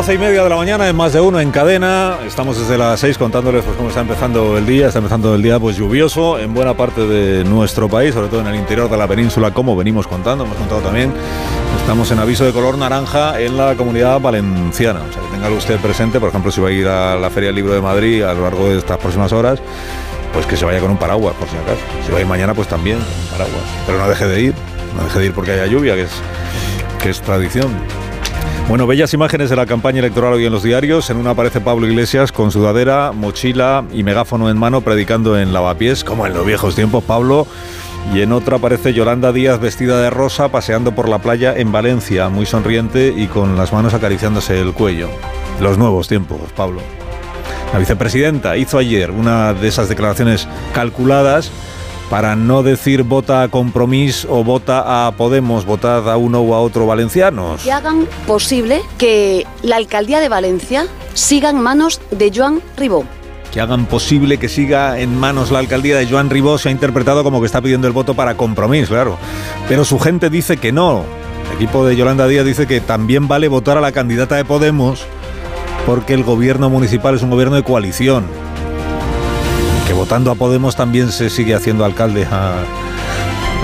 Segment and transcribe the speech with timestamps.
[0.00, 2.16] Hasta las doce y media de la mañana en más de uno en cadena.
[2.26, 4.86] Estamos desde las seis contándoles pues, cómo está empezando el día.
[4.86, 8.46] Está empezando el día pues lluvioso en buena parte de nuestro país, sobre todo en
[8.46, 10.44] el interior de la península, como venimos contando.
[10.44, 11.12] Hemos contado también.
[11.80, 15.00] Estamos en aviso de color naranja en la comunidad valenciana.
[15.00, 17.48] O sea, que tenga usted presente, por ejemplo, si va a ir a la Feria
[17.48, 19.60] del Libro de Madrid a lo largo de estas próximas horas,
[20.32, 21.82] pues que se vaya con un paraguas, por si acaso.
[22.06, 23.64] Si va a ir mañana, pues también un paraguas.
[23.84, 24.54] Pero no deje de ir,
[24.96, 26.12] no deje de ir porque haya lluvia, que es,
[27.02, 27.99] que es tradición.
[28.70, 31.10] Bueno, bellas imágenes de la campaña electoral hoy en los diarios.
[31.10, 36.04] En una aparece Pablo Iglesias con sudadera, mochila y megáfono en mano predicando en lavapiés,
[36.04, 37.48] como en los viejos tiempos, Pablo.
[38.14, 42.28] Y en otra aparece Yolanda Díaz vestida de rosa paseando por la playa en Valencia,
[42.28, 45.08] muy sonriente y con las manos acariciándose el cuello.
[45.60, 46.80] Los nuevos tiempos, Pablo.
[47.72, 51.50] La vicepresidenta hizo ayer una de esas declaraciones calculadas
[52.10, 56.60] para no decir vota a Compromís o vota a Podemos, votad a uno o a
[56.60, 57.62] otro valencianos.
[57.62, 63.04] Que hagan posible que la alcaldía de Valencia siga en manos de Joan Ribó.
[63.52, 67.22] Que hagan posible que siga en manos la alcaldía de Joan Ribó se ha interpretado
[67.22, 69.16] como que está pidiendo el voto para Compromís, claro.
[69.68, 71.04] Pero su gente dice que no.
[71.48, 75.04] El equipo de Yolanda Díaz dice que también vale votar a la candidata de Podemos
[75.86, 78.24] porque el gobierno municipal es un gobierno de coalición
[79.90, 82.62] que votando a Podemos también se sigue haciendo alcalde a,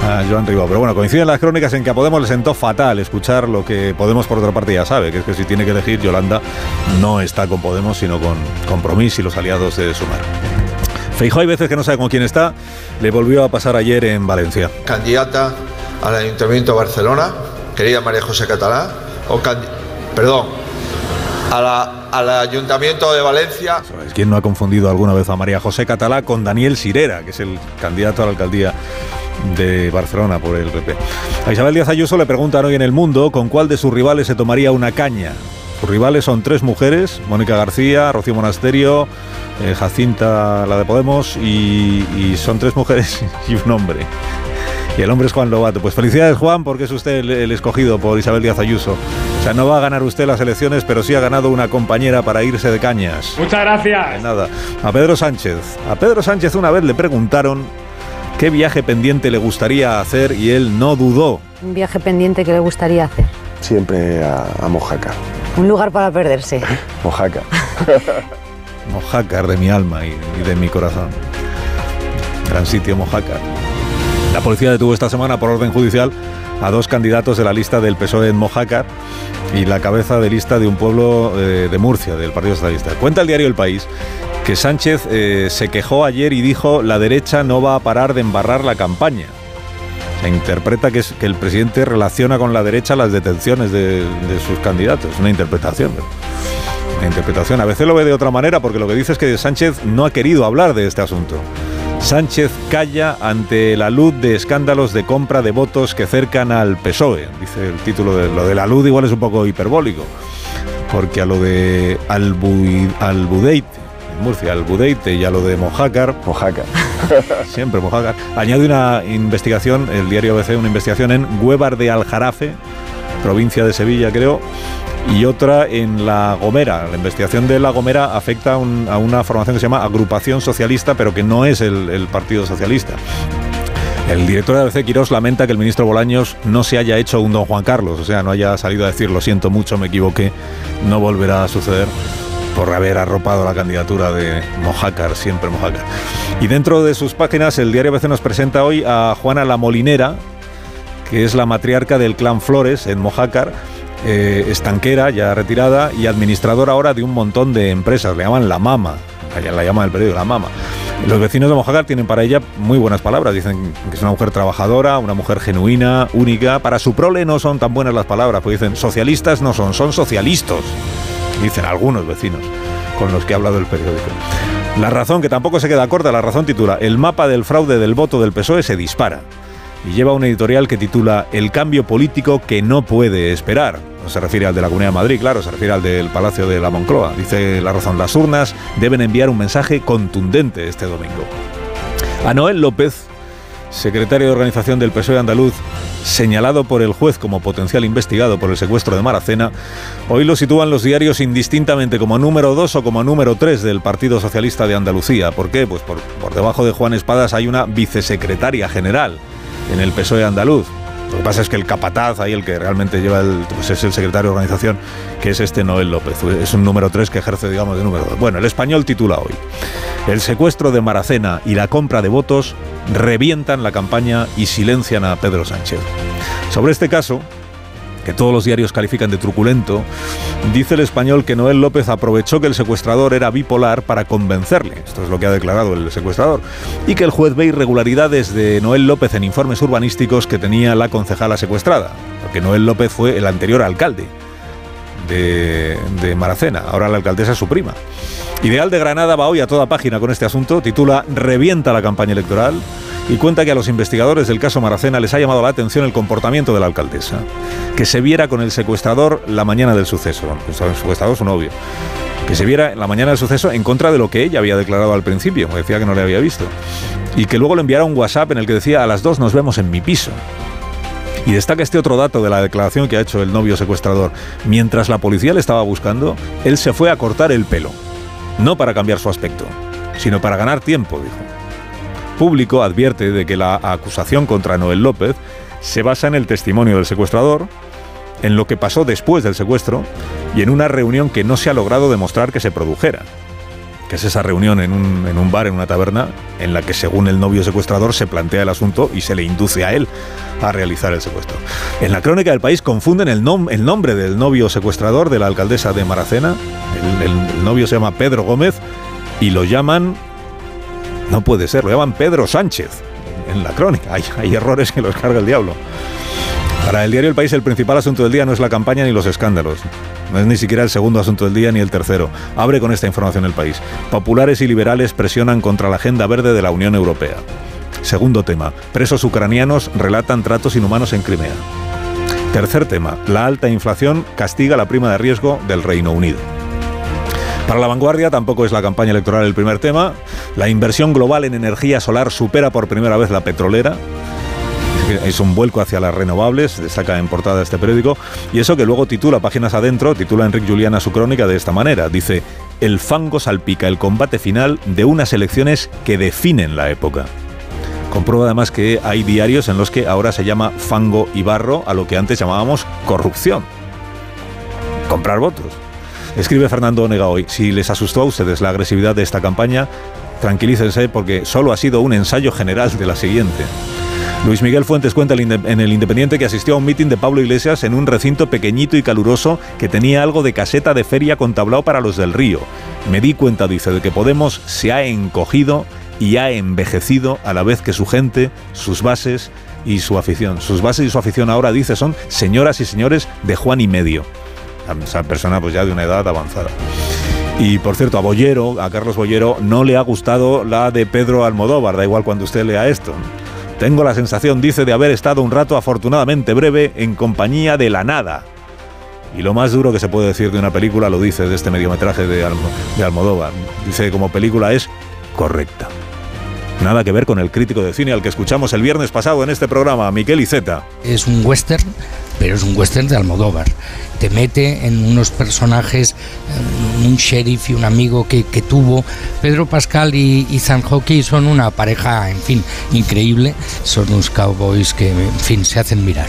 [0.03, 0.67] a Joan Ribó.
[0.67, 3.95] Pero bueno, coinciden las crónicas en que a Podemos le sentó fatal escuchar lo que
[3.97, 6.41] Podemos por otra parte ya sabe, que es que si tiene que elegir, Yolanda
[7.01, 8.35] no está con Podemos, sino con
[8.69, 10.19] Compromís y los aliados de Sumar.
[11.17, 12.55] Feijóo hay veces que no sabe con quién está,
[13.01, 14.69] le volvió a pasar ayer en Valencia.
[14.85, 15.55] Candidata
[16.03, 17.35] al Ayuntamiento de Barcelona,
[17.77, 18.91] querida María José Catalá,
[19.29, 19.41] o
[20.17, 20.47] perdón,
[21.51, 23.83] a la, al Ayuntamiento de Valencia.
[24.15, 27.41] ¿Quién no ha confundido alguna vez a María José Catalá con Daniel Sirera, que es
[27.41, 28.75] el candidato a la alcaldía
[29.57, 30.97] de Barcelona por el PP?
[31.47, 34.27] A Isabel Díaz Ayuso le preguntan hoy en El Mundo con cuál de sus rivales
[34.27, 35.33] se tomaría una caña.
[35.81, 39.07] Sus rivales son tres mujeres, Mónica García, Rocío Monasterio,
[39.63, 44.07] eh, Jacinta, la de Podemos, y, son tres mujeres y un hombre.
[44.97, 45.81] Y el hombre es Juan Lobato.
[45.81, 48.97] Pues felicidades, Juan, porque es usted el, escogido por Isabel Díaz Ayuso.
[49.47, 52.43] Sea, no va a ganar usted las elecciones, pero sí ha ganado una compañera para
[52.43, 53.37] irse de cañas.
[53.39, 54.15] Muchas gracias.
[54.15, 54.49] De nada.
[54.83, 55.57] A Pedro Sánchez.
[55.89, 57.63] A Pedro Sánchez una vez le preguntaron
[58.41, 61.41] qué viaje pendiente le gustaría hacer y él no dudó.
[61.63, 63.25] Un viaje pendiente que le gustaría hacer.
[63.61, 65.15] Siempre a, a Mojácar.
[65.57, 66.61] Un lugar para perderse.
[67.05, 67.45] Mojácar.
[68.93, 71.07] Mojácar de mi alma y, y de mi corazón.
[72.51, 73.39] Gran sitio Mojácar.
[74.35, 76.11] La policía detuvo esta semana por orden judicial
[76.63, 78.87] a dos candidatos de la lista del PSOE en Mojácar
[79.55, 82.93] y la cabeza de lista de un pueblo eh, de Murcia, del Partido Socialista.
[82.95, 83.87] Cuenta el diario El País
[84.45, 88.21] que Sánchez eh, se quejó ayer y dijo la derecha no va a parar de
[88.21, 89.27] embarrar la campaña.
[90.23, 95.19] Se interpreta que, el presidente relaciona con la derecha las detenciones de, de sus candidatos.
[95.21, 95.91] Una interpretación.
[96.99, 97.61] Una interpretación.
[97.61, 100.05] A veces lo ve de otra manera porque lo que dice es que Sánchez no
[100.07, 101.37] ha querido hablar de este asunto.
[102.01, 107.29] Sánchez calla ante la luz de escándalos de compra de votos que cercan al PSOE.
[107.41, 110.05] Dice el título de lo de la luz igual es un poco hiperbólico,
[110.93, 113.79] porque a lo de Albu, Albudeite,
[114.17, 116.65] en Murcia, Albudeite y a lo de Mojácar, Mojácar,
[117.49, 122.53] siempre Mojácar, añade una investigación, el diario ABC, una investigación en Huevar de Aljarafe,
[123.23, 124.41] provincia de Sevilla creo,
[125.15, 126.87] y otra en La Gomera.
[126.89, 130.41] La investigación de La Gomera afecta a, un, a una formación que se llama Agrupación
[130.41, 132.95] Socialista, pero que no es el, el Partido Socialista.
[134.11, 137.33] El director de ABC, Quirós, lamenta que el ministro Bolaños no se haya hecho un
[137.33, 140.31] don Juan Carlos, o sea, no haya salido a decir lo siento mucho, me equivoqué,
[140.89, 141.89] no volverá a suceder
[142.55, 145.85] por haber arropado la candidatura de Mojácar, siempre Mojácar.
[146.41, 150.15] Y dentro de sus páginas, el diario ABC nos presenta hoy a Juana la Molinera,
[151.11, 153.53] que es la matriarca del clan Flores en Mojácar,
[154.07, 158.17] eh, estanquera, ya retirada, y administradora ahora de un montón de empresas.
[158.17, 158.97] Le llaman la mama,
[159.43, 160.49] la llaman el periódico la mama.
[161.07, 163.35] Los vecinos de Mojácar tienen para ella muy buenas palabras.
[163.35, 166.61] Dicen que es una mujer trabajadora, una mujer genuina, única.
[166.61, 169.93] Para su prole no son tan buenas las palabras, porque dicen socialistas no son, son
[169.93, 170.61] socialistas.
[171.43, 172.41] Dicen algunos vecinos
[172.99, 174.07] con los que ha hablado el periódico.
[174.81, 177.95] La razón, que tampoco se queda corta, la razón titula El mapa del fraude del
[177.95, 179.21] voto del PSOE se dispara.
[179.85, 183.81] Y lleva una editorial que titula El cambio político que no puede esperar.
[184.03, 186.47] No se refiere al de la Comunidad de Madrid, claro, se refiere al del Palacio
[186.47, 187.13] de la Moncloa.
[187.17, 191.25] Dice la razón, las urnas deben enviar un mensaje contundente este domingo.
[192.25, 193.07] A Noel López,
[193.71, 195.55] secretario de organización del PSOE andaluz,
[196.05, 199.51] señalado por el juez como potencial investigado por el secuestro de Maracena,
[200.09, 204.21] hoy lo sitúan los diarios indistintamente como número 2 o como número 3 del Partido
[204.21, 205.33] Socialista de Andalucía.
[205.33, 205.67] ¿Por qué?
[205.67, 209.19] Pues por, por debajo de Juan Espadas hay una vicesecretaria general
[209.73, 210.67] en el PSOE andaluz.
[211.11, 213.83] Lo que pasa es que el capataz, ahí el que realmente lleva el, pues es
[213.85, 214.77] el secretario de organización,
[215.21, 216.23] que es este Noel López.
[216.25, 218.19] Es un número 3 que ejerce, digamos, de número 2.
[218.19, 219.33] Bueno, el español titula hoy.
[220.09, 222.55] El secuestro de Maracena y la compra de votos
[222.93, 225.81] revientan la campaña y silencian a Pedro Sánchez.
[226.51, 227.21] Sobre este caso,
[228.07, 229.83] que todos los diarios califican de truculento,
[230.55, 235.03] dice el español que Noel López aprovechó que el secuestrador era bipolar para convencerle, esto
[235.03, 236.41] es lo que ha declarado el secuestrador,
[236.87, 240.89] y que el juez ve irregularidades de Noel López en informes urbanísticos que tenía la
[240.89, 241.91] concejala secuestrada,
[242.23, 244.07] porque Noel López fue el anterior alcalde
[245.09, 247.75] de, de Maracena, ahora la alcaldesa es su prima.
[248.43, 252.13] Ideal de Granada va hoy a toda página con este asunto, titula Revienta la campaña
[252.13, 252.55] electoral
[253.09, 255.93] y cuenta que a los investigadores del caso Maracena les ha llamado la atención el
[255.93, 257.21] comportamiento de la alcaldesa,
[257.77, 261.51] que se viera con el secuestrador la mañana del suceso, el secuestrador su novio,
[262.29, 264.93] que se viera la mañana del suceso en contra de lo que ella había declarado
[264.93, 266.45] al principio, decía que no le había visto,
[267.17, 269.33] y que luego le enviara un WhatsApp en el que decía a las dos nos
[269.33, 270.11] vemos en mi piso.
[271.25, 274.13] Y destaca este otro dato de la declaración que ha hecho el novio secuestrador.
[274.45, 277.73] Mientras la policía le estaba buscando, él se fue a cortar el pelo.
[278.39, 279.45] No para cambiar su aspecto,
[279.99, 281.17] sino para ganar tiempo, dijo.
[282.19, 285.17] Público advierte de que la acusación contra Noel López
[285.61, 287.49] se basa en el testimonio del secuestrador,
[288.23, 289.85] en lo que pasó después del secuestro
[290.35, 293.03] y en una reunión que no se ha logrado demostrar que se produjera
[293.89, 296.75] que es esa reunión en un, en un, bar, en una taberna, en la que
[296.75, 299.87] según el novio secuestrador se plantea el asunto y se le induce a él
[300.43, 301.37] a realizar el secuestro.
[301.81, 305.27] En la crónica del país confunden el, nom el nombre del novio secuestrador de la
[305.27, 306.35] alcaldesa de Maracena,
[307.03, 308.57] el, novio se llama Pedro Gómez,
[309.21, 309.95] y lo llaman,
[311.11, 312.83] no puede ser, lo llaman Pedro Sánchez
[313.33, 313.95] en la crónica.
[313.95, 315.55] Hay, hay errores que los carga el diablo.
[316.67, 318.91] Para el diario El País el principal asunto del día no es la campaña ni
[318.91, 319.61] los escándalos.
[320.13, 322.11] No es ni siquiera el segundo asunto del día ni el tercero.
[322.37, 323.63] Abre con esta información el país.
[323.89, 327.19] Populares y liberales presionan contra la agenda verde de la Unión Europea.
[327.83, 328.53] Segundo tema.
[328.73, 331.35] Presos ucranianos relatan tratos inhumanos en Crimea.
[332.33, 332.99] Tercer tema.
[333.07, 336.19] La alta inflación castiga la prima de riesgo del Reino Unido.
[337.47, 339.93] Para la vanguardia tampoco es la campaña electoral el primer tema.
[340.35, 343.77] La inversión global en energía solar supera por primera vez la petrolera
[344.89, 347.97] es un vuelco hacia las renovables, destaca en portada este periódico,
[348.33, 351.89] y eso que luego titula páginas adentro, titula Enrique Juliana su crónica de esta manera,
[351.89, 352.23] dice,
[352.61, 357.07] el fango salpica el combate final de unas elecciones que definen la época.
[357.91, 361.75] Comprueba además que hay diarios en los que ahora se llama fango y barro a
[361.75, 363.45] lo que antes llamábamos corrupción.
[364.89, 365.47] Comprar votos.
[366.17, 369.69] Escribe Fernando Onega hoy, si les asustó a ustedes la agresividad de esta campaña,
[370.21, 373.45] tranquilícense porque solo ha sido un ensayo general de la siguiente.
[374.27, 377.63] Luis Miguel Fuentes cuenta en el Independiente que asistió a un mitin de Pablo Iglesias
[377.63, 381.63] en un recinto pequeñito y caluroso que tenía algo de caseta de feria con tablao
[381.63, 382.41] para los del río.
[382.91, 385.65] Me di cuenta, dice, de que Podemos se ha encogido
[386.01, 389.31] y ha envejecido a la vez que su gente, sus bases
[389.65, 390.41] y su afición.
[390.41, 394.05] Sus bases y su afición ahora, dice, son señoras y señores de Juan y medio.
[394.83, 396.51] Esa persona pues ya de una edad avanzada.
[397.39, 401.25] Y por cierto, a Bollero, a Carlos Bollero, no le ha gustado la de Pedro
[401.25, 402.93] Almodóvar, da igual cuando usted lea esto.
[403.59, 407.85] Tengo la sensación, dice, de haber estado un rato afortunadamente breve en compañía de la
[407.85, 408.25] nada.
[409.17, 411.51] Y lo más duro que se puede decir de una película lo dice de este
[411.51, 413.33] mediometraje de, Almo de Almodóvar.
[413.65, 414.69] Dice como película es
[415.17, 415.69] correcta.
[416.63, 419.31] Nada que ver con el crítico de cine al que escuchamos el viernes pasado en
[419.31, 420.65] este programa, Miquel Iceta.
[420.83, 421.65] Es un western,
[422.19, 423.47] pero es un western de Almodóvar.
[424.01, 425.95] Te mete en unos personajes,
[426.85, 428.85] un sheriff y un amigo que, que tuvo.
[429.23, 433.35] Pedro Pascal y Ethan Hawke son una pareja, en fin, increíble.
[433.63, 436.09] Son unos cowboys que, en fin, se hacen mirar.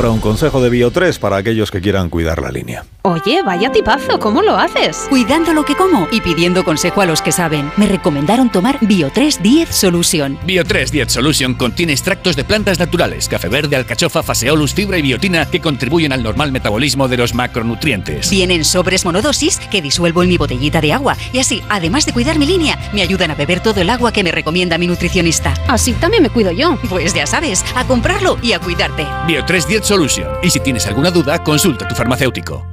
[0.00, 2.86] Ahora un consejo de Bio3 para aquellos que quieran cuidar la línea.
[3.02, 5.06] Oye, vaya tipazo, ¿cómo lo haces?
[5.10, 7.70] Cuidando lo que como y pidiendo consejo a los que saben.
[7.76, 10.38] Me recomendaron tomar Bio3 10 Solution.
[10.46, 15.44] Bio3 10 Solution contiene extractos de plantas naturales, café verde, alcachofa, faseolus, fibra y biotina
[15.44, 18.30] que contribuyen al normal metabolismo de los macronutrientes.
[18.30, 22.38] Vienen sobres monodosis que disuelvo en mi botellita de agua y así, además de cuidar
[22.38, 25.52] mi línea, me ayudan a beber todo el agua que me recomienda mi nutricionista.
[25.68, 26.78] Así también me cuido yo.
[26.88, 29.04] Pues ya sabes, a comprarlo y a cuidarte.
[29.26, 29.89] Bio3 10
[30.42, 32.64] Y si tienes alguna duda, consulta a tu farmacéutico.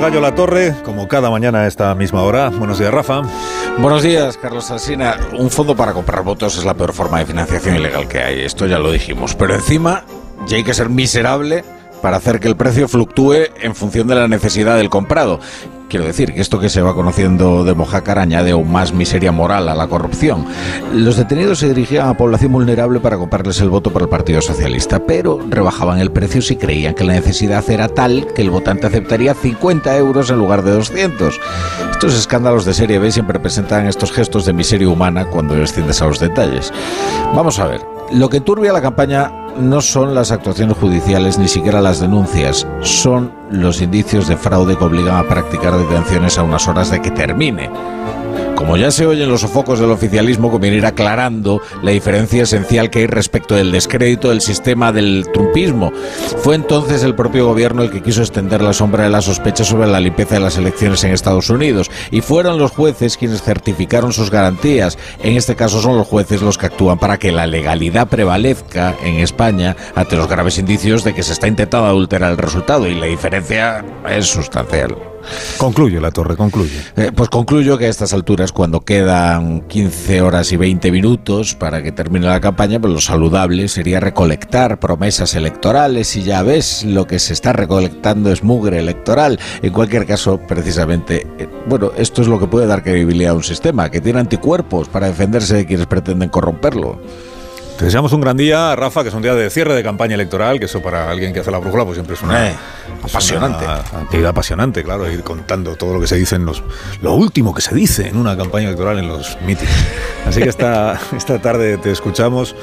[0.00, 2.48] Gallo La Torre, como cada mañana a esta misma hora.
[2.48, 3.20] Buenos días, Rafa.
[3.76, 5.18] Buenos días, Carlos Alsina.
[5.38, 8.66] Un fondo para comprar votos es la peor forma de financiación ilegal que hay, esto
[8.66, 9.34] ya lo dijimos.
[9.34, 10.04] Pero encima,
[10.46, 11.64] ya hay que ser miserable
[12.00, 15.38] para hacer que el precio fluctúe en función de la necesidad del comprado.
[15.90, 19.68] Quiero decir que esto que se va conociendo de Mojácar añade aún más miseria moral
[19.68, 20.46] a la corrupción.
[20.94, 25.00] Los detenidos se dirigían a población vulnerable para comprarles el voto para el Partido Socialista,
[25.04, 29.34] pero rebajaban el precio si creían que la necesidad era tal que el votante aceptaría
[29.34, 31.40] 50 euros en lugar de 200.
[31.90, 36.06] Estos escándalos de serie B siempre presentan estos gestos de miseria humana cuando desciendes a
[36.06, 36.72] los detalles.
[37.34, 37.80] Vamos a ver.
[38.12, 43.39] Lo que turbia la campaña no son las actuaciones judiciales ni siquiera las denuncias, son
[43.50, 47.70] los indicios de fraude que obligan a practicar detenciones a unas horas de que termine.
[48.60, 52.98] Como ya se oyen los sofocos del oficialismo, conviene ir aclarando la diferencia esencial que
[52.98, 55.90] hay respecto del descrédito del sistema del trumpismo.
[56.42, 59.88] Fue entonces el propio gobierno el que quiso extender la sombra de la sospecha sobre
[59.88, 64.30] la limpieza de las elecciones en Estados Unidos y fueron los jueces quienes certificaron sus
[64.30, 64.98] garantías.
[65.22, 69.20] En este caso son los jueces los que actúan para que la legalidad prevalezca en
[69.20, 73.06] España ante los graves indicios de que se está intentando adulterar el resultado y la
[73.06, 75.09] diferencia es sustancial.
[75.58, 76.80] Concluye La Torre, concluye.
[76.96, 81.82] Eh, pues concluyo que a estas alturas, cuando quedan 15 horas y 20 minutos para
[81.82, 87.06] que termine la campaña, pues lo saludable sería recolectar promesas electorales y ya ves, lo
[87.06, 89.38] que se está recolectando es mugre electoral.
[89.62, 93.44] En cualquier caso, precisamente, eh, bueno, esto es lo que puede dar credibilidad a un
[93.44, 96.98] sistema, que tiene anticuerpos para defenderse de quienes pretenden corromperlo.
[97.80, 100.58] Te deseamos un gran día, Rafa, que es un día de cierre de campaña electoral,
[100.58, 102.54] que eso para alguien que hace la brújula pues siempre es una, Eh,
[103.02, 103.64] apasionante.
[103.64, 106.62] una actividad apasionante, claro, ir contando todo lo que se dice en los...
[107.00, 109.74] Lo último que se dice en una campaña electoral en los mítines.
[110.26, 112.54] Así que esta, esta tarde te escuchamos.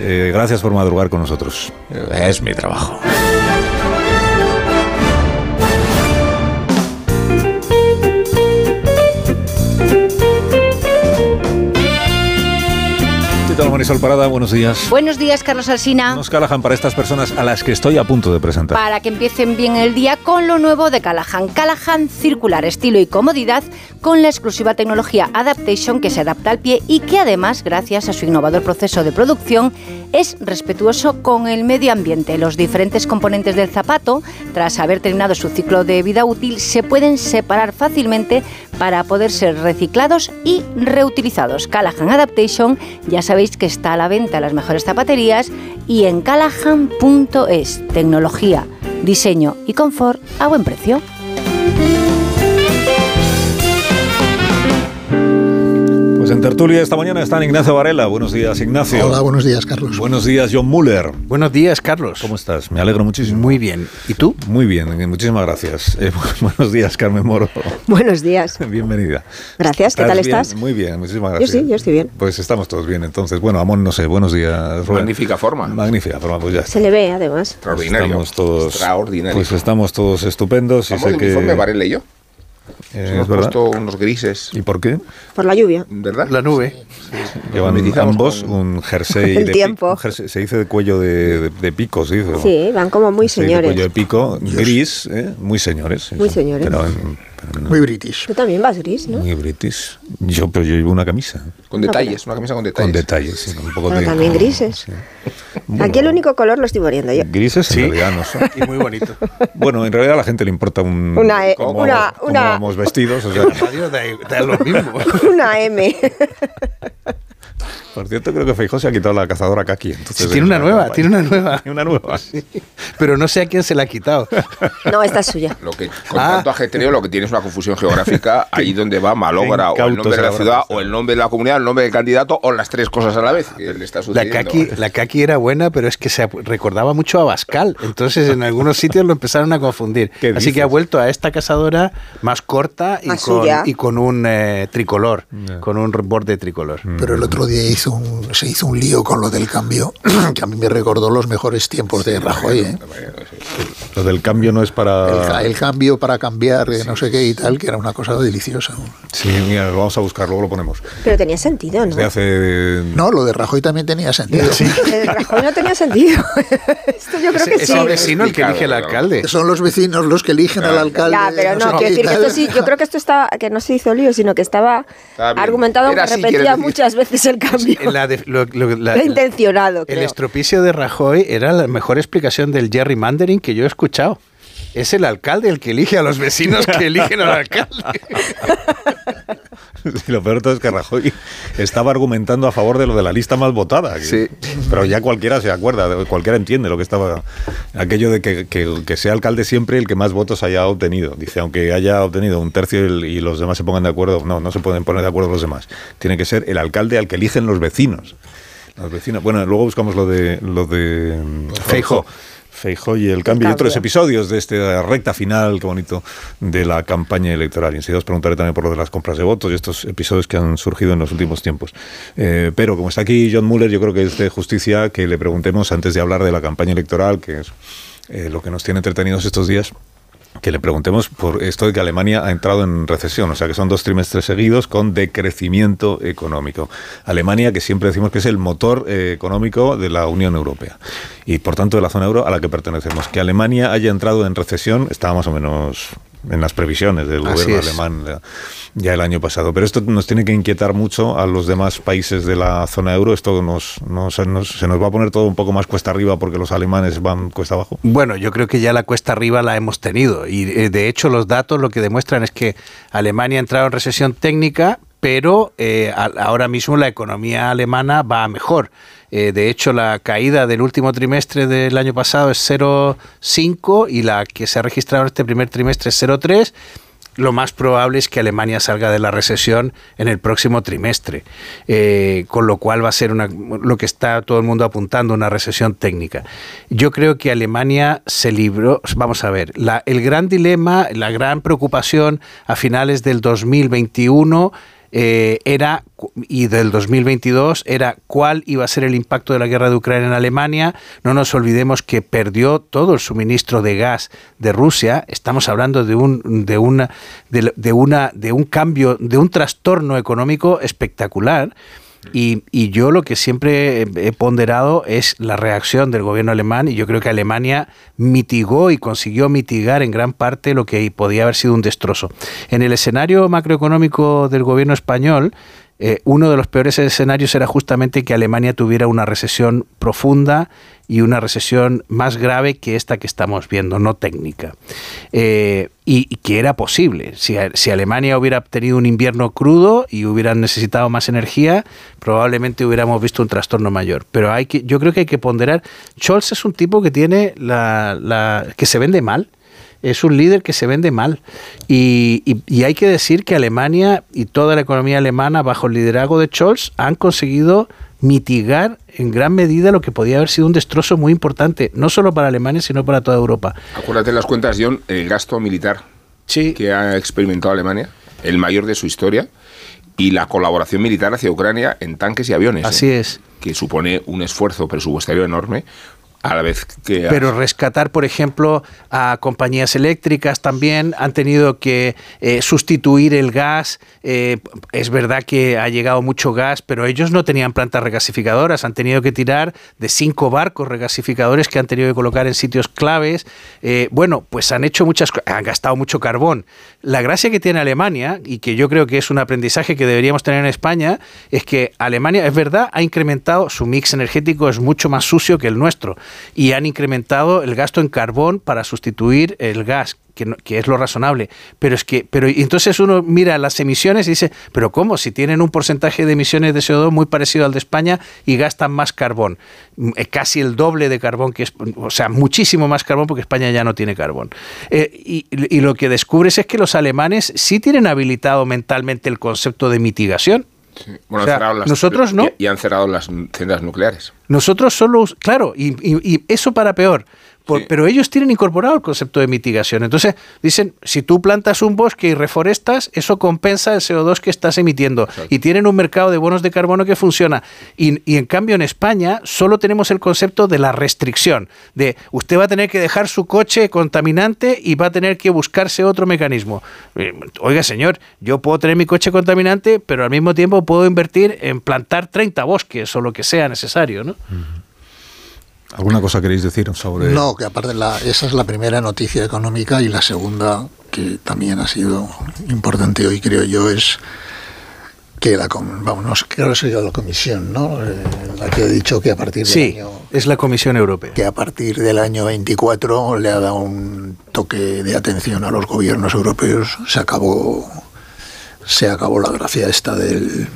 [0.00, 1.70] Eh, gracias por madrugar con nosotros.
[2.10, 2.98] Es mi trabajo.
[13.54, 14.26] ¿Qué tal, Marisol Parada?
[14.26, 14.90] Buenos días.
[14.90, 16.16] Buenos días, Carlos Alsina.
[16.16, 18.76] Nos Callahan para estas personas a las que estoy a punto de presentar.
[18.76, 21.46] Para que empiecen bien el día con lo nuevo de Callahan.
[21.46, 23.62] Callahan circular, estilo y comodidad
[24.00, 28.12] con la exclusiva tecnología Adaptation que se adapta al pie y que además, gracias a
[28.12, 29.72] su innovador proceso de producción,
[30.14, 32.38] es respetuoso con el medio ambiente.
[32.38, 34.22] Los diferentes componentes del zapato,
[34.54, 38.42] tras haber terminado su ciclo de vida útil, se pueden separar fácilmente
[38.78, 41.66] para poder ser reciclados y reutilizados.
[41.66, 42.78] Callahan Adaptation,
[43.08, 45.50] ya sabéis que está a la venta en las mejores zapaterías
[45.88, 47.88] y en callahan.es.
[47.88, 48.66] Tecnología,
[49.02, 51.02] diseño y confort a buen precio.
[56.44, 58.04] Tertulia esta mañana están Ignacio Varela.
[58.04, 59.06] Buenos días, Ignacio.
[59.06, 59.96] Hola, buenos días, Carlos.
[59.96, 61.10] Buenos días, John Muller.
[61.26, 62.18] Buenos días, Carlos.
[62.20, 62.70] ¿Cómo estás?
[62.70, 63.40] Me alegro muchísimo.
[63.40, 63.88] Muy bien.
[64.08, 64.36] ¿Y tú?
[64.46, 65.96] Muy bien, muchísimas gracias.
[65.98, 67.48] Eh, buenos días, Carmen Moro.
[67.86, 68.58] Buenos días.
[68.68, 69.24] Bienvenida.
[69.58, 70.36] Gracias, ¿qué tal bien?
[70.36, 70.54] estás?
[70.54, 71.62] Muy bien, muchísimas Yo gracias.
[71.62, 72.10] sí, yo estoy bien.
[72.18, 73.40] Pues estamos todos bien, entonces.
[73.40, 74.86] Bueno, Amón, no sé, buenos días.
[74.86, 75.04] Rubén.
[75.04, 75.68] Magnífica forma.
[75.68, 76.72] Magnífica forma, pues ya está.
[76.72, 77.52] Se le ve, además.
[77.52, 78.04] Extraordinario.
[78.04, 79.34] Estamos todos, Extraordinario.
[79.34, 80.90] Pues estamos todos estupendos.
[80.90, 82.02] Y sé que, uniforme, Varela y yo.
[82.94, 83.50] Eh, Hemos es verdad.
[83.50, 84.50] puesto unos grises.
[84.52, 84.98] ¿Y por qué?
[85.34, 85.84] Por la lluvia.
[85.88, 86.28] ¿Verdad?
[86.30, 86.74] La nube.
[87.52, 89.90] Llevan mimetizamos ambos con- un jersey El de tiempo.
[89.90, 92.30] un jersey- se dice de cuello de, de, de pico, se dice.
[92.42, 93.68] Sí, van como muy Jersey de señores.
[93.70, 95.34] cuello de pico, gris, ¿eh?
[95.38, 96.04] muy señores.
[96.04, 96.34] sí, Muy sí.
[96.36, 96.66] señores.
[96.66, 97.18] Pero en-
[97.68, 98.26] Muy british.
[98.26, 99.18] Tú también vas gris, ¿no?
[99.18, 99.98] muy british.
[100.20, 101.44] Yo, pero yo llevo una camisa.
[101.68, 102.84] Con detalles, una camisa con detalles.
[102.86, 104.06] Con detalles, sí, con un poco Pero de...
[104.06, 104.86] también grises.
[105.66, 107.22] Bueno, Aquí el único color lo estoy poniendo yo.
[107.26, 107.80] Grises en Sí.
[107.82, 108.42] realidad no son.
[108.56, 109.14] Y muy bonito.
[109.54, 111.16] Bueno, en realidad a la gente le importa un...
[111.16, 113.24] Una E- cómo, una- cómo una- vamos vestidos.
[113.24, 113.44] O sea,
[114.28, 114.92] da lo mismo.
[115.32, 115.96] Una M.
[117.94, 119.92] Por cierto, creo que Feijó se ha quitado la cazadora Kaki.
[119.92, 121.58] Entonces Sí, tiene una nueva, tiene una nueva.
[121.60, 122.18] Tiene una nueva.
[122.98, 124.28] Pero no sé a quién se la ha quitado.
[124.92, 125.56] No, esta es suya.
[125.62, 126.34] Lo que, con Ah.
[126.36, 129.96] tanto ajetreo, lo que tiene es una confusión geográfica ahí donde va, malogra o el
[129.96, 132.52] nombre de la ciudad, o el nombre de la comunidad, el nombre del candidato, o
[132.52, 133.46] las tres cosas a la vez.
[133.56, 134.50] que le está La sucediendo.
[134.50, 137.76] Kaki, la Kaki era buena, pero es que se recordaba mucho a Bascal.
[137.82, 140.10] Entonces en algunos sitios lo empezaron a confundir.
[140.20, 143.96] ¿Qué Así que ha vuelto a esta cazadora más corta y, Más con, y con
[143.98, 145.24] un eh, tricolor,
[145.60, 146.80] con un borde tricolor.
[146.98, 149.92] Pero el otro día hizo un, se hizo un lío con lo del cambio,
[150.34, 152.60] que a mí me recordó los mejores tiempos de Rajoy.
[152.60, 152.78] ¿eh?
[153.94, 155.06] Lo del cambio no es El, para.
[155.26, 158.14] ca- el cambio para cambiar, de no sé qué y tal, que era una cosa
[158.16, 158.74] deliciosa.
[159.12, 160.82] Sí, mira, lo vamos a buscar, luego lo ponemos.
[161.04, 161.96] Pero tenía sentido, ¿no?
[162.04, 162.82] Hace.
[162.94, 164.44] No, lo de Rajoy también tenía sentido.
[164.92, 166.22] El Rajoy no tenía sentido.
[166.86, 167.72] Esto yo creo que Es sí.
[167.72, 169.28] el vecino el que elige el alcalde.
[169.28, 171.16] Son los vecinos los que eligen al alcalde.
[171.16, 173.50] Ya, pero no, sé quiero decir que esto sí, yo creo que esto está, que
[173.50, 177.38] no se hizo lío, sino que estaba Estaba argumentado, Era que repetía muchas veces el
[177.38, 177.90] cambio.
[177.92, 180.02] La de- lo- lo- la- Era intencionado, el creo.
[180.06, 184.18] estropicio de Rajoy era la mejor explicación del gerrymandering que yo he escuchado.
[184.74, 187.70] Es el alcalde el que elige a los vecinos que eligen al alcalde.
[189.84, 191.12] Sí, lo peor de todo es que Rajoy
[191.58, 193.96] estaba argumentando a favor de lo de la lista más votada.
[193.96, 194.30] que-
[194.70, 197.22] Pero ya cualquiera se acuerda, cualquiera entiende lo que estaba.
[197.74, 201.14] Aquello de que, que- que sea alcalde siempre el que más votos haya obtenido.
[201.18, 204.50] Dice, aunque haya obtenido un tercio y, los demás se pongan de acuerdo, no, no
[204.52, 205.68] se pueden poner de acuerdo los demás.
[205.98, 208.16] Tiene que ser el alcalde al que eligen los vecinos.
[208.78, 209.22] Los vecinos.
[209.22, 211.48] Bueno, luego buscamos lo de lo de mm,
[212.54, 216.02] Feijóo y el cambio y otros episodios de esta recta final, qué bonito,
[216.40, 217.74] de la campaña electoral.
[217.74, 220.26] Y enseguida os preguntaré también por lo de las compras de votos y estos episodios
[220.26, 221.74] que han surgido en los últimos tiempos.
[222.16, 225.18] Eh, pero como está aquí John Muller, yo creo que es de justicia que le
[225.18, 227.52] preguntemos antes de hablar de la campaña electoral, que es
[228.08, 229.72] eh, lo que nos tiene entretenidos estos días
[230.40, 233.54] que le preguntemos por esto de que Alemania ha entrado en recesión, o sea que
[233.54, 236.68] son dos trimestres seguidos con decrecimiento económico.
[237.04, 240.78] Alemania, que siempre decimos que es el motor eh, económico de la Unión Europea
[241.24, 243.08] y por tanto de la zona euro a la que pertenecemos.
[243.08, 245.90] Que Alemania haya entrado en recesión estaba más o menos
[246.30, 247.68] en las previsiones del Así gobierno es.
[247.68, 248.20] alemán ya,
[248.74, 249.52] ya el año pasado.
[249.52, 253.12] Pero esto nos tiene que inquietar mucho a los demás países de la zona euro.
[253.14, 256.18] Esto nos, nos- nos- se nos va a poner todo un poco más cuesta arriba
[256.18, 257.78] porque los alemanes van cuesta abajo.
[257.82, 261.08] Bueno, yo creo que ya la cuesta arriba la hemos tenido y eh, de hecho
[261.08, 262.56] los datos lo que demuestran es que
[262.90, 268.28] Alemania ha entrado en recesión técnica, pero eh, ahora mismo la economía alemana va a
[268.28, 268.70] mejor.
[269.16, 274.24] Eh, de hecho, la caída del último trimestre del año pasado es 0,5 y la
[274.26, 276.52] que se ha registrado este primer trimestre es 0,3
[277.16, 281.22] lo más probable es que Alemania salga de la recesión en el próximo trimestre,
[281.68, 285.14] Eh, con lo cual va a ser una, lo que está todo el mundo apuntando,
[285.14, 286.24] una recesión técnica.
[286.70, 291.40] Yo creo que Alemania se libró, vamos a ver, la- el gran dilema, la gran
[291.40, 294.52] preocupación a finales del 2021
[294.96, 295.82] eh, era,
[296.28, 300.06] y del 2022, era cuál iba a ser el impacto de la guerra de Ucrania
[300.06, 300.76] en Alemania.
[301.02, 305.04] No nos olvidemos que perdió todo el suministro de gas de Rusia.
[305.08, 306.90] Estamos hablando de un, de una,
[307.28, 311.56] de, de una, de un cambio, de un trastorno económico espectacular.
[312.12, 316.74] Y, y yo lo que siempre he- ponderado es la reacción del gobierno alemán y
[316.74, 321.34] yo creo que Alemania mitigó y consiguió mitigar en gran parte lo que podía haber
[321.34, 322.10] sido un destrozo.
[322.50, 325.34] En el escenario macroeconómico del gobierno español,
[325.78, 330.48] eh, uno de los peores escenarios era justamente que Alemania tuviera una recesión profunda
[330.86, 334.54] y una recesión más grave que esta que estamos viendo, no técnica.
[335.12, 337.14] Eh, y, que era posible.
[337.16, 337.36] Si,
[337.70, 341.64] Alemania hubiera tenido un invierno crudo y hubieran necesitado más energía,
[341.98, 344.06] probablemente hubiéramos visto un trastorno mayor.
[344.10, 345.62] Pero hay que, yo creo que hay que ponderar.
[346.00, 349.28] Scholz es un tipo que tiene la- que se vende mal.
[349.84, 351.20] Es un líder que se vende mal.
[351.68, 355.74] Y, y- y hay que decir que Alemania y toda la economía alemana, bajo el
[355.74, 357.68] liderazgo de Scholz, han conseguido
[358.00, 362.12] mitigar en gran medida lo que podía haber sido un destrozo muy importante, no solo
[362.12, 363.54] para Alemania, sino para toda Europa.
[363.76, 365.84] Acuérdate las cuentas, John, el gasto militar
[366.26, 367.88] que ha experimentado Alemania,
[368.22, 369.28] el mayor de su historia,
[369.96, 372.64] y la colaboración militar hacia Ucrania en tanques y aviones.
[372.64, 373.00] Así ¿eh?
[373.00, 373.20] es.
[373.40, 375.64] Que supone un esfuerzo presupuestario enorme,
[377.10, 383.78] Pero rescatar, por ejemplo, a compañías eléctricas también han tenido que eh, sustituir el gas.
[384.02, 384.38] Eh,
[384.72, 388.64] es verdad que ha llegado mucho gas, pero ellos no tenían plantas regasificadoras.
[388.64, 392.68] Han tenido que tirar de cinco barcos regasificadores que han tenido que colocar en sitios
[392.68, 393.26] claves.
[393.60, 396.46] Eh, bueno, pues han hecho muchas han gastado mucho carbón.
[396.80, 400.22] La gracia que tiene Alemania, y que yo creo que es un aprendizaje que deberíamos
[400.22, 404.88] tener en España, es que Alemania, es verdad, ha incrementado su mix energético, es mucho
[404.88, 405.96] más sucio que el nuestro
[406.34, 411.28] y han incrementado el gasto en carbón para sustituir el gas que, es lo razonable.
[411.58, 414.96] Pero es que, pero entonces uno mira las emisiones y dice, pero ¿cómo?
[414.96, 418.72] Si tienen un porcentaje de emisiones de CO2 muy parecido al de España y gastan
[418.72, 419.38] más carbón,
[419.76, 423.20] mm, eh, casi el doble de carbón que es, o sea, muchísimo más carbón porque
[423.20, 424.30] España ya no tiene carbón.
[424.70, 425.24] Eh, y,
[425.64, 430.46] lo que descubres es que los alemanes sí tienen habilitado mentalmente el concepto de mitigación.
[431.08, 432.28] Bueno, nosotros no.
[432.38, 434.12] Y, han cerrado las centrales nucleares.
[434.28, 437.04] Nosotros solo, claro, y eso para peor.
[437.46, 439.84] Pero ellos tienen incorporado el concepto de mitigación.
[439.84, 444.56] Entonces, dicen, si tú plantas un bosque y reforestas, eso compensa el CO2 que estás
[444.56, 445.08] emitiendo.
[445.28, 447.42] Y tienen un mercado de bonos de carbono que funciona.
[447.76, 451.48] Y, en cambio, en España solo tenemos el concepto de la restricción.
[451.74, 455.28] De usted va a tener que dejar su coche contaminante y va a tener que
[455.28, 456.62] buscarse otro mecanismo.
[456.94, 461.38] Eh, oiga, señor, yo puedo tener mi coche contaminante, pero al mismo tiempo puedo invertir
[461.42, 464.16] en plantar 30 bosques o lo que sea necesario, ¿no?
[465.74, 467.10] ¿Alguna cosa queréis decir sobre.?
[467.10, 471.58] No, que aparte, la, esa es la primera noticia económica y la segunda, que también
[471.58, 472.08] ha sido
[472.48, 473.98] importante hoy, creo yo, es
[475.18, 477.82] que la, vamos, creo que ha sido la comisión, ¿no?
[477.82, 478.04] Eh,
[478.38, 479.76] la que ha dicho que a partir del sí,
[480.12, 481.12] es la Comisión Europea.
[481.12, 485.66] Que a partir del año 24 le ha dado un toque de atención a los
[485.66, 486.78] gobiernos europeos.
[486.86, 487.68] Se acabó,
[488.64, 490.46] se acabó la gracia esta del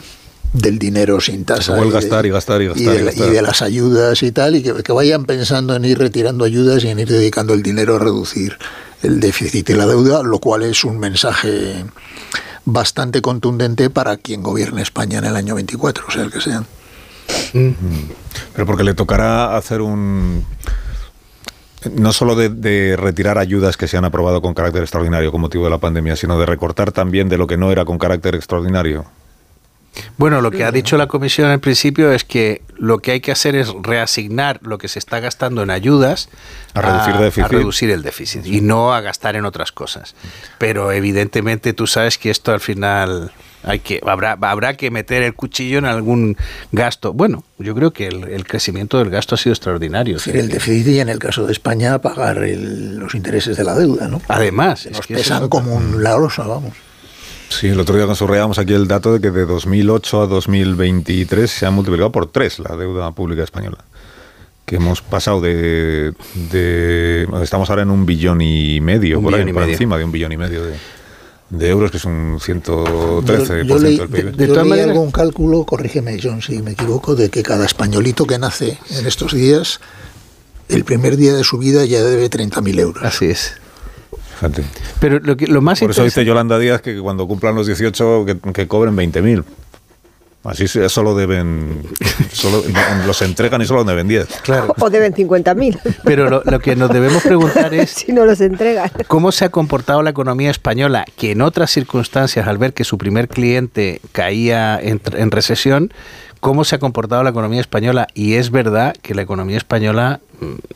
[0.53, 1.79] del dinero sin tasa.
[1.85, 2.83] y gastar y gastar y gastar.
[2.85, 6.89] Y de, las ayudas y tal, y que, vayan pensando en ir retirando ayudas y
[6.89, 8.57] en ir dedicando el dinero a reducir
[9.03, 11.85] el déficit y la deuda, lo cual es un mensaje
[12.65, 16.67] bastante contundente para quien gobierne España en el año 24, o sea, el que sean.
[17.53, 20.45] Pero porque le tocará hacer un...
[21.93, 25.65] No solo de, de, retirar ayudas que se han aprobado con carácter extraordinario con motivo
[25.65, 29.07] de la pandemia, sino de recortar también de lo que no era con carácter extraordinario.
[30.17, 33.33] Bueno, lo que ha dicho la Comisión al principio es que lo que hay que
[33.33, 36.29] hacer es reasignar lo que se está gastando en ayudas
[36.75, 40.15] a reducir, a reducir el déficit y no a gastar en otras cosas.
[40.59, 43.33] Pero evidentemente tú sabes que esto al final
[43.63, 46.37] hay que habrá habrá que meter el cuchillo en algún
[46.73, 47.13] gasto.
[47.13, 50.19] Bueno, yo creo que el, crecimiento del gasto ha sido extraordinario.
[50.27, 54.23] el déficit y en el caso de España pagar los intereses de la deuda, ¿no?
[54.29, 56.88] Además, nos es que pesan como un la vamos.
[57.49, 61.67] Sí, el otro día nos aquí el dato de que de 2008 a 2023 se
[61.67, 63.79] ha multiplicado por tres la deuda pública española.
[64.65, 66.13] Que hemos pasado de,
[67.43, 70.37] Estamos ahora en un billón y medio, por, ahí, por encima de un billón y
[70.37, 70.61] medio
[71.51, 74.37] de, euros, que es un 113% del PIB.
[74.37, 78.39] De, todas maneras, algún cálculo, corrígeme John si me equivoco, de que cada españolito que
[78.39, 79.81] nace en estos días,
[80.69, 83.03] el primer día de su vida ya debe 30.000 euros.
[83.03, 83.55] Así es.
[85.01, 88.27] Pero lo, que, lo más Por eso dice Yolanda Díaz que cuando cumplan los 18
[88.53, 89.45] que, cobren 20.000.
[90.45, 91.83] Así solo deben,
[92.33, 92.63] solo,
[93.07, 94.27] los entregan y solo deben 10.
[94.43, 94.75] Claro.
[94.79, 95.79] O deben 50.000.
[96.05, 97.91] Pero lo, que nos debemos preguntar es...
[98.07, 98.91] si no los entregan.
[99.09, 102.97] ¿Cómo se ha comportado la economía española que en otras circunstancias, al ver que su
[102.97, 105.93] primer cliente caía en, en recesión,
[106.41, 108.07] cómo se ha comportado la economía española?
[108.15, 110.21] Y es verdad que la economía española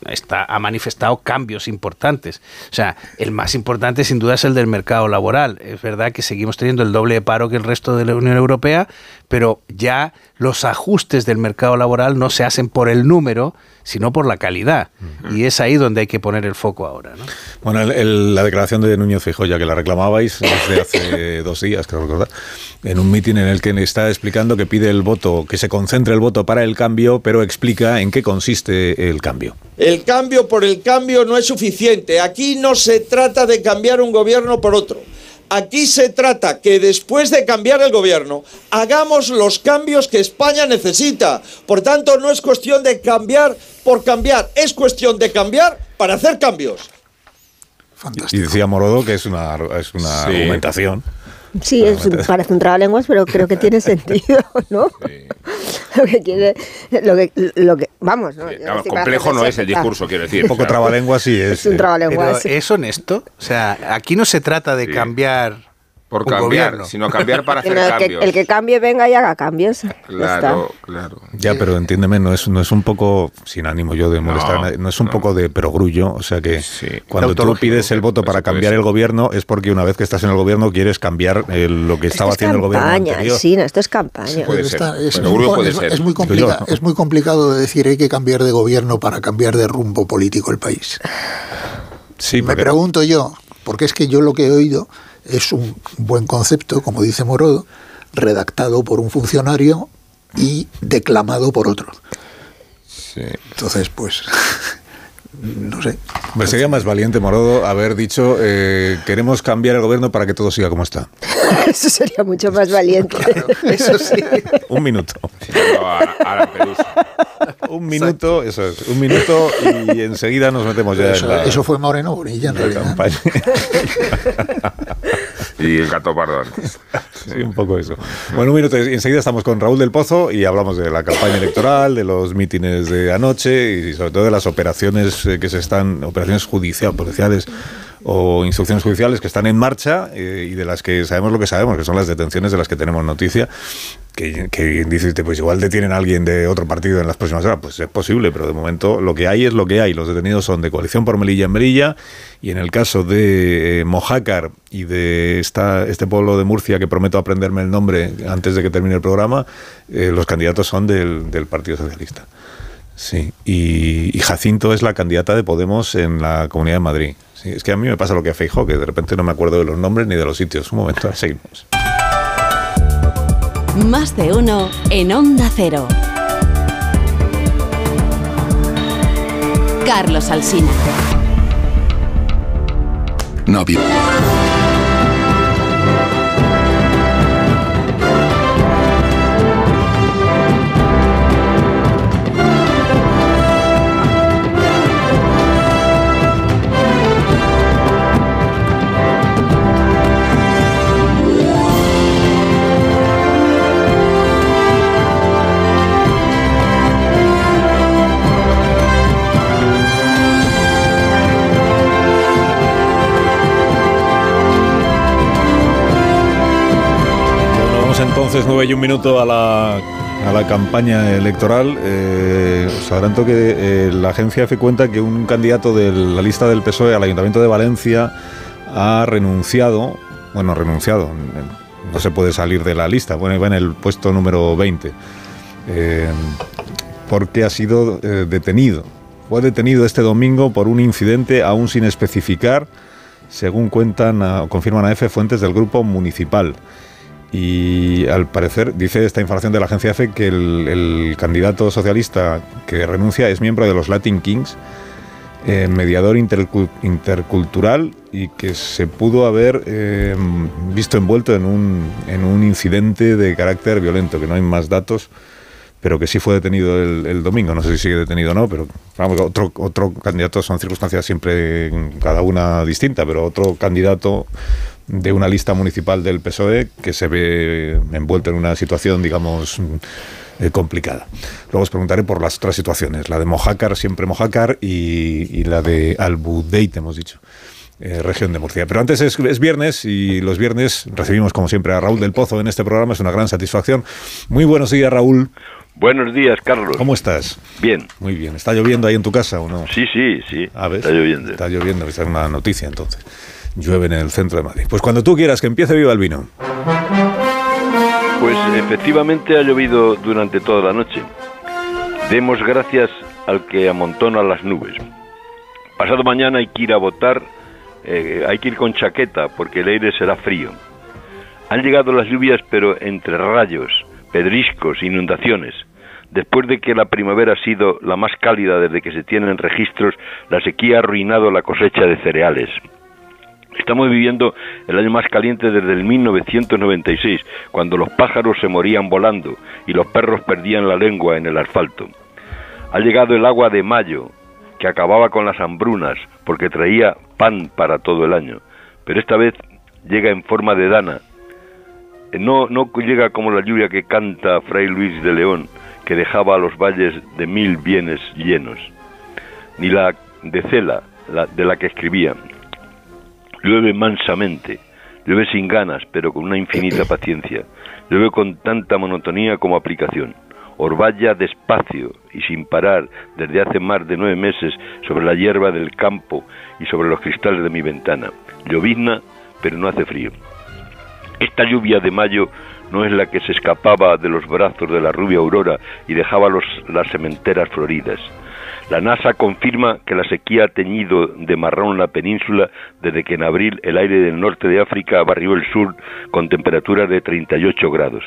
[0.08, 2.40] está, ha manifestado cambios importantes.
[2.70, 5.58] O sea, el más importante sin duda es el del mercado laboral.
[5.62, 8.36] Es verdad que seguimos teniendo el doble de paro que el resto de la Unión
[8.36, 8.88] Europea,
[9.28, 14.26] pero ya los ajustes del mercado laboral no se hacen por el número, sino por
[14.26, 14.88] la calidad.
[15.30, 17.14] Y es ahí donde hay que poner el foco ahora.
[17.62, 22.02] Bueno, la declaración de Núñez Fijo, ya que la reclamabais desde hace dos días, creo
[22.02, 22.28] recordar,
[22.84, 26.14] en un mitin en el que está explicando que pide el voto, que se concentre
[26.14, 29.51] el voto para el cambio, pero explica en qué consiste el cambio.
[29.76, 32.20] El cambio por el cambio no es suficiente.
[32.20, 35.00] Aquí no se trata de cambiar un gobierno por otro.
[35.48, 41.42] Aquí se trata que después de cambiar el gobierno hagamos los cambios que España necesita.
[41.66, 46.38] Por tanto, no es cuestión de cambiar por cambiar, es cuestión de cambiar para hacer
[46.38, 46.88] cambios.
[48.30, 51.04] Y decía Morodo que es una, es una argumentación
[51.60, 54.38] Sí, es, parece un trabalenguas, pero creo que tiene sentido,
[54.70, 54.90] ¿no?
[55.96, 56.54] lo que quiere,
[56.90, 58.46] lo que, lo que vamos, ¿no?
[58.88, 60.44] complejo no es el discurso, quiero decir.
[60.44, 61.60] Un poco trabalenguas sí es.
[61.60, 62.44] Es un trabalenguas.
[62.46, 63.24] ¿Es honesto?
[63.38, 65.71] O sea, aquí no se trata de cambiar
[66.12, 68.22] por cambiar, sino cambiar para hacer cambios.
[68.22, 69.80] el que cambie venga y haga cambios.
[70.06, 71.22] Claro, claro.
[71.32, 74.88] Ya, pero entiéndeme, no es, no es un poco, sin ánimo yo de molestar, no,
[74.90, 76.62] es un poco de perogrullo, o sea que
[77.08, 80.22] cuando tú pides el voto para cambiar el gobierno es porque una vez que estás
[80.24, 83.38] en el gobierno quieres cambiar lo que estaba haciendo el gobierno anterior.
[83.38, 84.44] Sí, no, esto es campaña.
[84.44, 84.82] Puede ser.
[85.00, 89.22] es, muy, es, muy complicado, es muy complicado decir hay que cambiar de gobierno para
[89.22, 91.00] cambiar de rumbo político el país.
[92.18, 93.32] Sí, Me pregunto yo,
[93.64, 94.88] porque es que yo lo que he oído
[95.24, 97.66] es un buen concepto, como dice Morodo,
[98.12, 99.88] redactado por un funcionario
[100.36, 101.92] y declamado por otro.
[103.16, 104.22] Entonces, pues,
[105.42, 105.98] no sé.
[106.34, 110.50] Me sería más valiente, Morodo, haber dicho eh, queremos cambiar el gobierno para que todo
[110.50, 111.08] siga como está.
[111.66, 113.16] Eso sería mucho más valiente.
[113.64, 114.22] eso sí.
[114.68, 115.14] Un minuto.
[117.68, 119.50] un minuto, eso es, un minuto
[119.94, 122.82] y enseguida nos metemos ya Eso, en la, eso fue Moreno Bonilla, en la realidad.
[122.82, 123.18] campaña.
[125.58, 126.78] Y el gato pardo antes.
[127.14, 127.94] Sí, un poco eso.
[128.34, 131.36] Bueno, un minuto y enseguida estamos con Raúl del Pozo y hablamos de la campaña
[131.36, 135.58] electoral, de los mítines de anoche y sobre todo de las operaciones eh, que se
[135.58, 137.46] están, operaciones judiciales, policiales
[138.04, 141.46] o instrucciones judiciales que están en marcha eh, y de las que sabemos lo que
[141.46, 143.48] sabemos, que son las detenciones de las que tenemos noticia.
[144.14, 144.84] Que, que
[145.24, 147.60] pues igual detienen a alguien de otro partido en las próximas horas.
[147.62, 149.94] Pues es posible, pero de momento lo que hay es lo que hay.
[149.94, 151.96] Los detenidos son de coalición por Melilla en Melilla
[152.42, 156.86] y en el caso de eh, Mojácar y de esta, este pueblo de Murcia, que
[156.86, 159.46] prometo aprenderme el nombre antes de que termine el programa,
[159.90, 162.26] eh, los candidatos son del, Partido Socialista.
[162.94, 167.14] Sí, y Jacinto es la candidata de Podemos en la Comunidad de Madrid.
[167.42, 169.24] Sí, es que a mí me pasa lo que a Feijóo, que de repente no
[169.24, 170.70] me acuerdo de los nombres ni de los sitios.
[170.70, 171.66] Un momento, ahora seguimos.
[173.86, 175.88] Más de uno en Onda Cero.
[179.84, 180.70] Carlos Alsina.
[183.46, 183.80] Novio.
[218.14, 221.78] Entonces nueve y un minuto a la, a la campaña electoral.
[221.80, 226.46] Eh, os adelanto que eh, la agencia hace cuenta que un candidato de la lista
[226.46, 228.12] del PSOE al Ayuntamiento de Valencia
[228.68, 229.96] ha renunciado,
[230.34, 231.08] bueno, renunciado,
[231.90, 234.92] no se puede salir de la lista, bueno, va en el puesto número 20,
[235.68, 236.10] eh,
[237.08, 238.84] porque ha sido eh, detenido.
[239.30, 242.66] Fue detenido este domingo por un incidente aún sin especificar,
[243.30, 246.54] según cuentan o confirman a EFE fuentes del grupo municipal.
[247.32, 252.86] Y al parecer, dice esta información de la agencia EFE, que el, candidato socialista que
[252.86, 254.56] renuncia es miembro de los Latin Kings,
[255.46, 260.14] eh, mediador intercu- intercultural y que se pudo haber eh,
[260.74, 265.08] visto envuelto en un, en un incidente de carácter violento, que no hay más datos,
[265.80, 267.54] pero que sí fue detenido el, domingo.
[267.54, 268.68] No sé si sigue detenido o no, pero
[269.24, 274.26] otro, otro candidato son circunstancias siempre cada una distinta, pero otro candidato
[274.86, 279.60] de una lista municipal del PSOE que se ve envuelto en una situación, digamos,
[280.40, 281.06] eh, complicada.
[281.52, 285.62] Luego os preguntaré por las otras situaciones, la de Mojácar, siempre Mojácar, y, y la
[285.62, 287.20] de Albudeite, hemos dicho.
[287.80, 288.64] eh, región de Murcia.
[288.66, 292.40] Pero antes es, es viernes y los viernes recibimos como siempre a Raúl del Pozo
[292.40, 293.82] en este programa, es una gran satisfacción.
[294.28, 295.30] Muy buenos días Raúl.
[295.74, 296.76] Buenos días, Carlos.
[296.76, 297.38] ¿Cómo estás?
[297.60, 297.88] Bien.
[297.98, 298.36] Muy bien.
[298.36, 299.64] ¿Está lloviendo ahí en tu casa o no?
[299.74, 300.46] Sí, sí, sí.
[300.54, 300.80] A ver.
[300.80, 301.30] Está lloviendo.
[301.32, 303.00] Está lloviendo, esa es una noticia entonces.
[303.56, 304.64] Llueve en el centro de Madrid.
[304.68, 306.24] Pues cuando tú quieras que empiece viva el vino.
[308.20, 311.02] Pues efectivamente ha llovido durante toda la noche.
[312.10, 312.90] Demos gracias
[313.26, 314.74] al que amontona las nubes.
[315.76, 317.22] Pasado mañana hay que ir a votar,
[317.84, 320.50] eh, hay que ir con chaqueta porque el aire será frío.
[321.50, 323.72] Han llegado las lluvias pero entre rayos,
[324.12, 325.54] pedriscos, inundaciones.
[326.10, 329.94] Después de que la primavera ha sido la más cálida desde que se tienen registros,
[330.28, 332.50] la sequía ha arruinado la cosecha de cereales.
[333.58, 334.34] Estamos viviendo
[334.66, 339.36] el año más caliente desde el 1996, cuando los pájaros se morían volando
[339.66, 341.88] y los perros perdían la lengua en el asfalto.
[342.72, 344.10] Ha llegado el agua de mayo,
[344.58, 348.38] que acababa con las hambrunas, porque traía pan para todo el año.
[348.84, 349.34] Pero esta vez
[349.88, 351.00] llega en forma de dana.
[352.12, 355.48] Eh, No, no llega como la lluvia que canta Fray Luis de León,
[355.84, 358.58] que dejaba a los valles de mil bienes llenos,
[359.58, 362.14] ni la de Cela, la, de la que escribía.
[363.42, 364.60] Llueve mansamente,
[365.04, 367.44] llueve sin ganas, pero con una infinita paciencia.
[367.90, 370.14] Llueve con tanta monotonía como aplicación.
[370.58, 374.54] Orballa despacio y sin parar desde hace más de nueve meses
[374.86, 376.24] sobre la hierba del campo
[376.60, 378.10] y sobre los cristales de mi ventana.
[378.48, 379.00] Llovizna,
[379.42, 380.12] pero no hace frío.
[381.18, 382.28] Esta lluvia de mayo
[382.70, 386.28] no es la que se escapaba de los brazos de la rubia aurora y dejaba
[386.28, 387.98] los, las sementeras floridas.
[388.72, 392.48] La NASA confirma que la sequía ha teñido de marrón la península
[392.80, 395.76] desde que en abril el aire del norte de África barrió el sur
[396.10, 398.02] con temperaturas de 38 grados.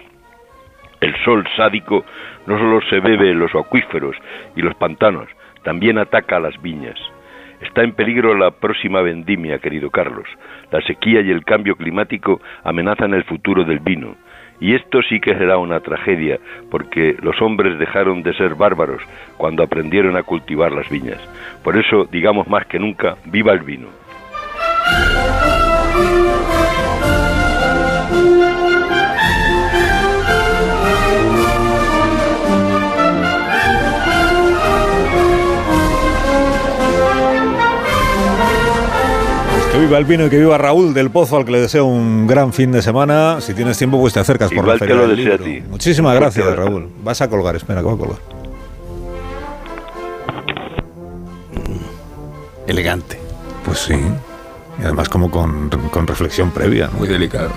[1.02, 2.04] El sol sádico
[2.48, 4.16] no solo se bebe en los acuíferos
[4.56, 5.30] y los pantanos,
[5.62, 6.98] también ataca a las viñas.
[7.62, 10.28] Está en peligro la próxima vendimia, querido Carlos.
[10.72, 14.16] La sequía y el cambio climático amenazan el futuro del vino.
[14.60, 16.40] Y esto sí que será una tragedia,
[16.72, 19.02] porque los hombres dejaron de ser bárbaros
[19.38, 21.20] cuando aprendieron a cultivar las viñas.
[21.64, 23.88] Por eso, digamos más que nunca, viva el vino.
[39.76, 42.28] Que viva el vino y que viva Raúl del Pozo, al que le deseo un
[42.28, 43.42] gran fin de semana.
[43.42, 45.38] Si tienes tiempo, pues te acercas por la Igual te feria lo del deseo a
[45.38, 45.64] libro.
[45.64, 45.70] ti.
[45.70, 46.56] Muchísimas Fuerte gracias.
[46.58, 46.90] Raúl.
[47.04, 48.18] Vas a colgar, espera, que va a colgar.
[52.68, 53.20] Elegante.
[53.66, 53.96] Pues sí.
[54.80, 56.88] Y además como con, con reflexión previa.
[56.88, 57.00] ¿no?
[57.00, 57.50] Muy delicado.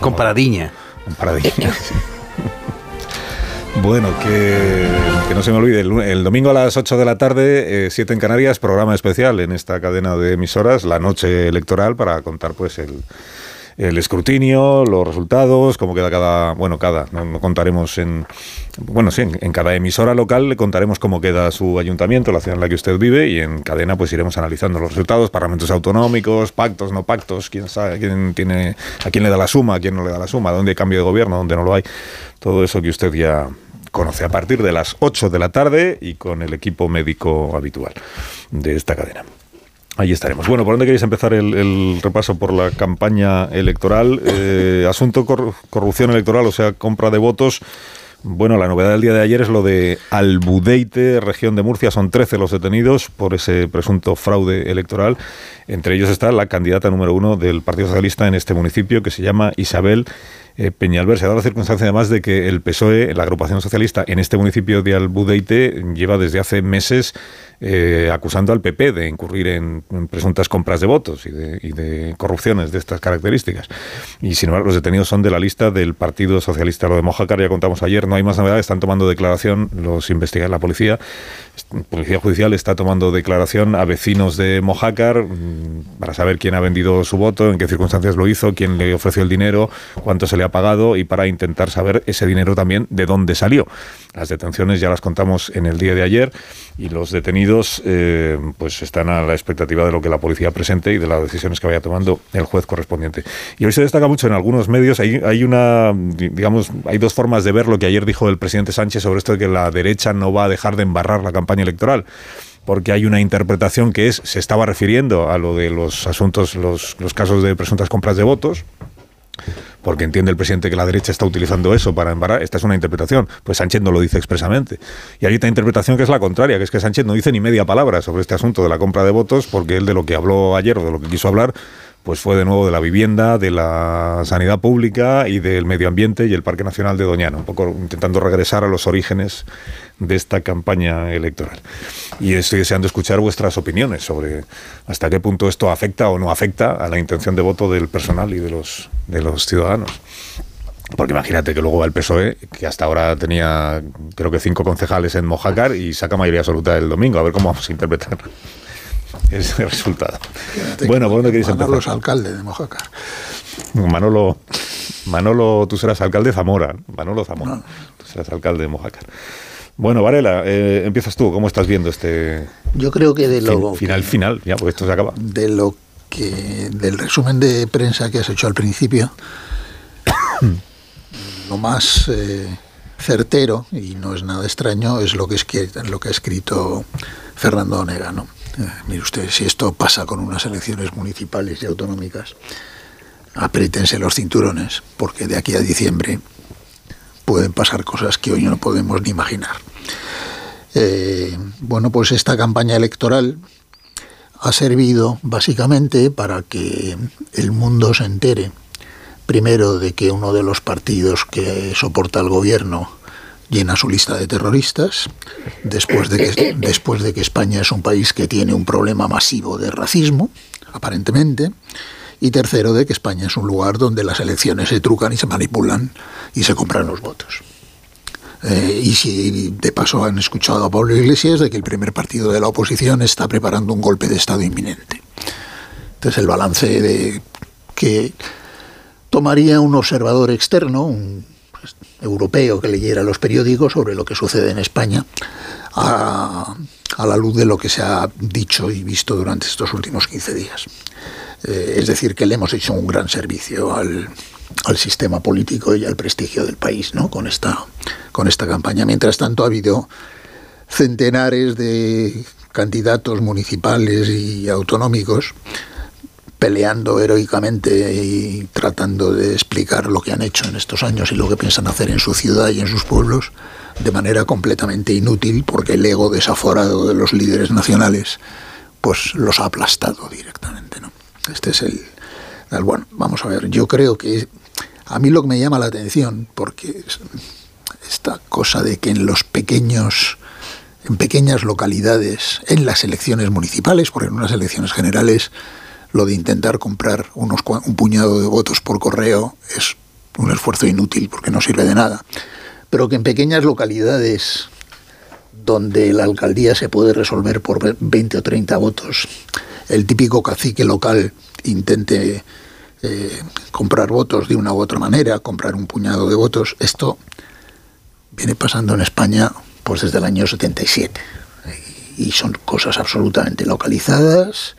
[0.00, 0.70] Con paradiña.
[1.06, 1.94] Con paradiña, sí.
[3.82, 8.12] Bueno, que, no se me olvide, el, domingo a las 8 de la tarde, 7
[8.12, 12.78] en Canarias, programa especial en esta cadena de emisoras, la noche electoral, para contar pues
[12.78, 13.02] el,
[13.78, 18.26] el escrutinio, los resultados, cómo queda cada, bueno, cada, no, no contaremos en,
[18.76, 22.56] bueno, sí, en, en cada emisora local le contaremos cómo queda su ayuntamiento, la ciudad
[22.56, 26.50] en la que usted vive, y en cadena pues iremos analizando los resultados, parlamentos autonómicos,
[26.50, 29.94] pactos, no pactos, quién sabe, quién tiene, a quién le da la suma, a quién
[29.94, 31.84] no le da la suma, dónde hay cambio de gobierno, dónde no lo hay,
[32.40, 33.48] todo eso que usted ya
[33.90, 37.92] conoce a partir de las 8 de la tarde y con el equipo médico habitual
[38.50, 39.24] de esta cadena.
[39.96, 40.46] Ahí estaremos.
[40.46, 44.20] Bueno, ¿por dónde queréis empezar el, el repaso por la campaña electoral?
[44.24, 47.60] Eh, asunto cor- corrupción electoral, o sea, compra de votos.
[48.24, 51.90] Bueno, la novedad del día de ayer es lo de Albudeite, región de Murcia.
[51.90, 55.16] Son 13 los detenidos por ese presunto fraude electoral.
[55.68, 59.22] Entre ellos está la candidata número uno del Partido Socialista en este municipio, que se
[59.22, 60.04] llama Isabel
[60.58, 61.18] eh, Peñalver.
[61.18, 64.36] Se ha dado la circunstancia además de que el PSOE, la agrupación socialista en este
[64.36, 67.14] municipio de Albudeite, lleva desde hace meses
[67.60, 72.78] eh, acusando al PP de incurrir en, presuntas compras de votos y de, corrupciones de
[72.78, 73.68] estas características.
[74.20, 76.88] Y sin embargo, los detenidos son de la lista del Partido Socialista.
[76.88, 80.50] Lo de Mojácar ya contamos ayer, no hay más novedades, están tomando declaración los investigadores,
[80.52, 80.98] la policía,
[81.72, 86.60] la policía judicial está tomando declaración a vecinos de Mojácar mm, para saber quién ha
[86.60, 89.68] vendido su voto, en qué circunstancias lo hizo, quién le ofreció el dinero,
[90.04, 93.66] cuánto se le ha pagado y para intentar saber ese dinero también de dónde salió.
[94.14, 96.32] Las detenciones ya las contamos en el día de ayer
[96.76, 100.92] y los detenidos eh, pues están a la expectativa de lo que la policía presente
[100.92, 103.22] y de las decisiones que vaya tomando el juez correspondiente.
[103.58, 107.14] Y hoy se destaca mucho en algunos medios, hay, hay una, di- digamos, hay dos
[107.14, 109.70] formas de ver lo que ayer dijo el presidente Sánchez sobre esto de que la
[109.70, 112.04] derecha no va a dejar de embarrar la campaña electoral
[112.64, 116.96] porque hay una interpretación que es, se estaba refiriendo a lo de los asuntos, los,
[117.00, 118.64] los casos de presuntas compras de votos,
[119.88, 122.42] porque entiende el presidente que la derecha está utilizando eso para embarrar.
[122.42, 124.78] Esta es una interpretación, pues Sánchez no lo dice expresamente.
[125.18, 127.40] Y hay otra interpretación que es la contraria, que es que Sánchez no dice ni
[127.40, 130.14] media palabra sobre este asunto de la compra de votos, porque él de lo que
[130.14, 131.54] habló ayer o de lo que quiso hablar,
[132.02, 136.26] pues fue de nuevo de la vivienda, de la sanidad pública y del medio ambiente
[136.26, 139.44] y el Parque Nacional de Doñana, un poco intentando regresar a los orígenes
[139.98, 141.60] de esta campaña electoral.
[142.20, 144.44] Y estoy deseando escuchar vuestras opiniones sobre
[144.86, 148.32] hasta qué punto esto afecta o no afecta a la intención de voto del personal
[148.32, 150.00] y de los, de los ciudadanos.
[150.96, 153.82] Porque imagínate que luego va el PSOE, que hasta ahora tenía
[154.14, 157.18] creo que cinco concejales en Mojácar y saca mayoría absoluta el domingo.
[157.18, 158.16] A ver cómo vamos a interpretar
[159.30, 160.18] ese resultado.
[160.86, 161.90] Bueno, ¿por dónde queréis Manolo empezar?
[161.92, 162.82] es alcalde de Mojácar.
[163.74, 164.38] Manolo,
[165.06, 166.74] Manolo, tú serás alcalde de Zamora.
[166.96, 167.62] Manolo Zamora.
[167.96, 169.04] Tú serás alcalde de Mojácar.
[169.76, 171.32] Bueno, Varela, eh, empiezas tú.
[171.32, 174.40] ¿Cómo estás viendo este Yo creo que de lo fin- final, final?
[174.44, 175.12] Ya, porque esto se acaba.
[175.16, 175.74] de lo
[176.08, 179.12] que del resumen de prensa que has hecho al principio
[181.50, 182.48] lo más eh,
[182.98, 185.44] certero y no es nada extraño es lo que es
[185.88, 186.84] lo que ha escrito
[187.34, 188.26] Fernando Onega no
[188.86, 192.34] mire usted si esto pasa con unas elecciones municipales y autonómicas
[193.34, 196.20] apriétense los cinturones porque de aquí a diciembre
[197.24, 199.56] pueden pasar cosas que hoy no podemos ni imaginar.
[200.74, 203.38] Eh, bueno pues esta campaña electoral
[204.40, 206.96] ha servido básicamente para que
[207.32, 208.52] el mundo se entere,
[209.26, 212.97] primero, de que uno de los partidos que soporta el gobierno
[213.50, 215.08] llena su lista de terroristas,
[215.64, 219.58] después de que, después de que España es un país que tiene un problema masivo
[219.58, 220.30] de racismo,
[220.72, 221.52] aparentemente,
[222.20, 225.26] y tercero, de que España es un lugar donde las elecciones se trucan y se
[225.26, 225.90] manipulan
[226.34, 227.42] y se compran los votos.
[228.42, 232.30] Eh, y si de paso han escuchado a Pablo Iglesias de que el primer partido
[232.30, 235.02] de la oposición está preparando un golpe de Estado inminente.
[235.94, 237.20] Entonces el balance de
[237.74, 238.12] que
[239.10, 241.24] tomaría un observador externo, un
[242.00, 245.04] europeo que leyera los periódicos sobre lo que sucede en España
[245.74, 246.54] a,
[246.98, 250.66] la luz de lo que se ha dicho y visto durante estos últimos 15 días.
[251.44, 254.08] Eh, es decir, que le hemos hecho un gran servicio al,
[254.76, 257.10] sistema político y al prestigio del país ¿no?
[257.10, 258.84] con esta campaña.
[258.86, 259.88] Mientras tanto, ha habido
[260.68, 265.34] centenares de candidatos municipales y autonómicos
[266.38, 271.28] peleando heroicamente y tratando de explicar lo que han hecho en estos años y lo
[271.28, 273.32] que piensan hacer en su ciudad y en sus pueblos
[273.80, 278.20] de manera completamente inútil porque el ego desaforado de los líderes nacionales
[278.80, 280.80] pues los ha aplastado directamente.
[280.80, 280.92] ¿no?
[281.32, 281.84] Este es el,
[282.50, 282.62] el...
[282.62, 284.28] Bueno, vamos a ver, yo creo que
[284.86, 286.84] a mí lo que me llama la atención, porque
[287.88, 290.18] esta cosa de que en los pequeños
[290.88, 295.30] en pequeñas localidades, en las elecciones municipales, porque en unas elecciones generales
[295.92, 299.76] lo de intentar comprar unos, un puñado de votos por correo es
[300.18, 302.04] un esfuerzo inútil porque no sirve de nada.
[302.70, 304.48] Pero que en pequeñas localidades
[305.44, 309.08] donde la alcaldía se puede resolver por 20 o 30 votos,
[309.68, 311.12] el típico cacique local
[311.44, 312.22] intente
[312.82, 316.98] eh, comprar votos de una u otra manera, comprar un puñado de votos, esto
[318.12, 319.32] viene pasando en España
[319.62, 321.00] pues desde el año 77.
[321.96, 324.54] Y son cosas absolutamente localizadas,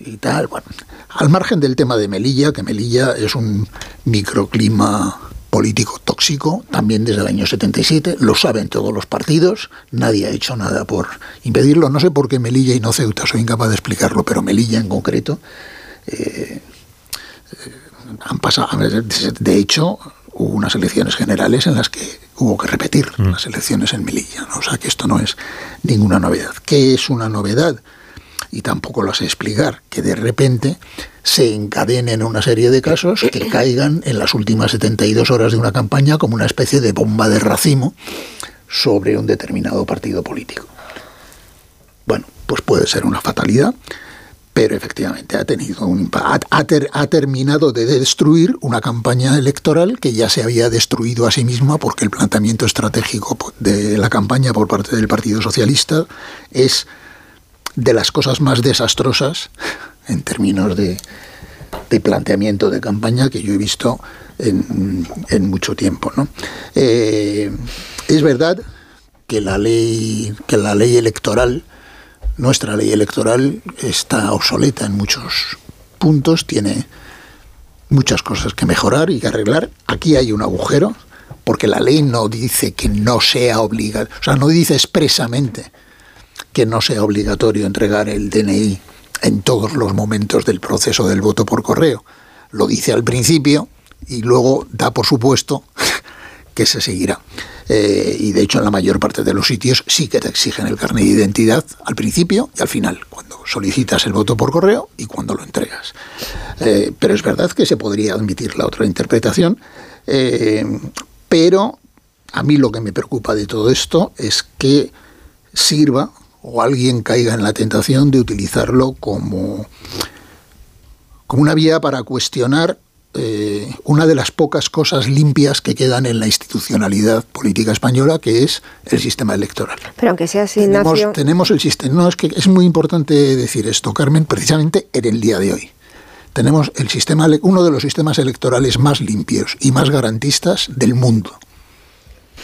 [0.00, 0.46] y tal.
[0.46, 0.66] Bueno,
[1.10, 3.68] al margen del tema de Melilla, que Melilla es un
[4.04, 5.18] microclima
[5.50, 10.54] político tóxico, también desde el año 77, lo saben todos los partidos, nadie ha hecho
[10.56, 11.08] nada por
[11.44, 11.88] impedirlo.
[11.88, 14.88] No sé por qué Melilla y no Ceuta, soy incapaz de explicarlo, pero Melilla en
[14.88, 15.38] concreto
[16.06, 16.60] eh,
[17.52, 17.72] eh,
[18.20, 18.78] han pasado.
[18.78, 19.98] De hecho,
[20.34, 23.30] hubo unas elecciones generales en las que hubo que repetir mm.
[23.30, 24.46] las elecciones en Melilla.
[24.56, 25.36] O sea que esto no es
[25.82, 26.54] ninguna novedad.
[26.64, 27.80] ¿Qué es una novedad?
[28.50, 30.76] Y tampoco lo sé explicar, que de repente
[31.22, 35.72] se encadenen una serie de casos que caigan en las últimas 72 horas de una
[35.72, 37.94] campaña como una especie de bomba de racimo
[38.68, 40.66] sobre un determinado partido político.
[42.06, 43.74] Bueno, pues puede ser una fatalidad,
[44.52, 50.12] pero efectivamente ha tenido un impacto, ha, ha, terminado de destruir una campaña electoral que
[50.12, 54.66] ya se había destruido a sí misma porque el planteamiento estratégico de la campaña por
[54.66, 56.06] parte del Partido Socialista
[56.52, 56.86] es
[57.76, 59.50] de las cosas más desastrosas
[60.08, 60.98] en términos de,
[62.02, 64.00] planteamiento de campaña que yo he visto
[64.38, 65.06] en,
[65.48, 66.12] mucho tiempo.
[66.16, 66.28] ¿no?
[66.74, 67.50] Eh,
[68.08, 68.58] es verdad
[69.26, 71.64] que la ley que la ley electoral
[72.36, 75.58] nuestra ley electoral está obsoleta en muchos
[75.98, 76.86] puntos tiene
[77.88, 80.94] muchas cosas que mejorar y que arreglar aquí hay un agujero
[81.42, 85.72] porque la ley no dice que no sea obligado o sea no dice expresamente
[86.56, 88.80] que no sea obligatorio entregar el DNI
[89.20, 92.02] en todos los momentos del proceso del voto por correo.
[92.50, 93.68] Lo dice al principio
[94.06, 95.64] y luego da por supuesto
[96.54, 97.20] que se seguirá.
[97.68, 100.66] Eh, y de hecho en la mayor parte de los sitios sí que te exigen
[100.66, 104.88] el carnet de identidad al principio y al final, cuando solicitas el voto por correo
[104.96, 105.92] y cuando lo entregas.
[106.60, 109.60] Eh, pero es verdad que se podría admitir la otra interpretación,
[110.06, 110.64] eh,
[111.28, 111.78] pero
[112.32, 114.90] a mí lo que me preocupa de todo esto es que
[115.52, 116.12] sirva
[116.48, 119.66] o alguien caiga en la tentación de utilizarlo como,
[121.26, 122.78] como una vía para cuestionar
[123.14, 128.44] eh, una de las pocas cosas limpias que quedan en la institucionalidad política española, que
[128.44, 129.76] es el sistema electoral.
[129.96, 131.94] Pero aunque sea así, tenemos, tenemos el sistema.
[131.94, 135.70] No, es que es muy importante decir esto, Carmen, precisamente en el día de hoy.
[136.32, 141.32] Tenemos el sistema, uno de los sistemas electorales más limpios y más garantistas del mundo.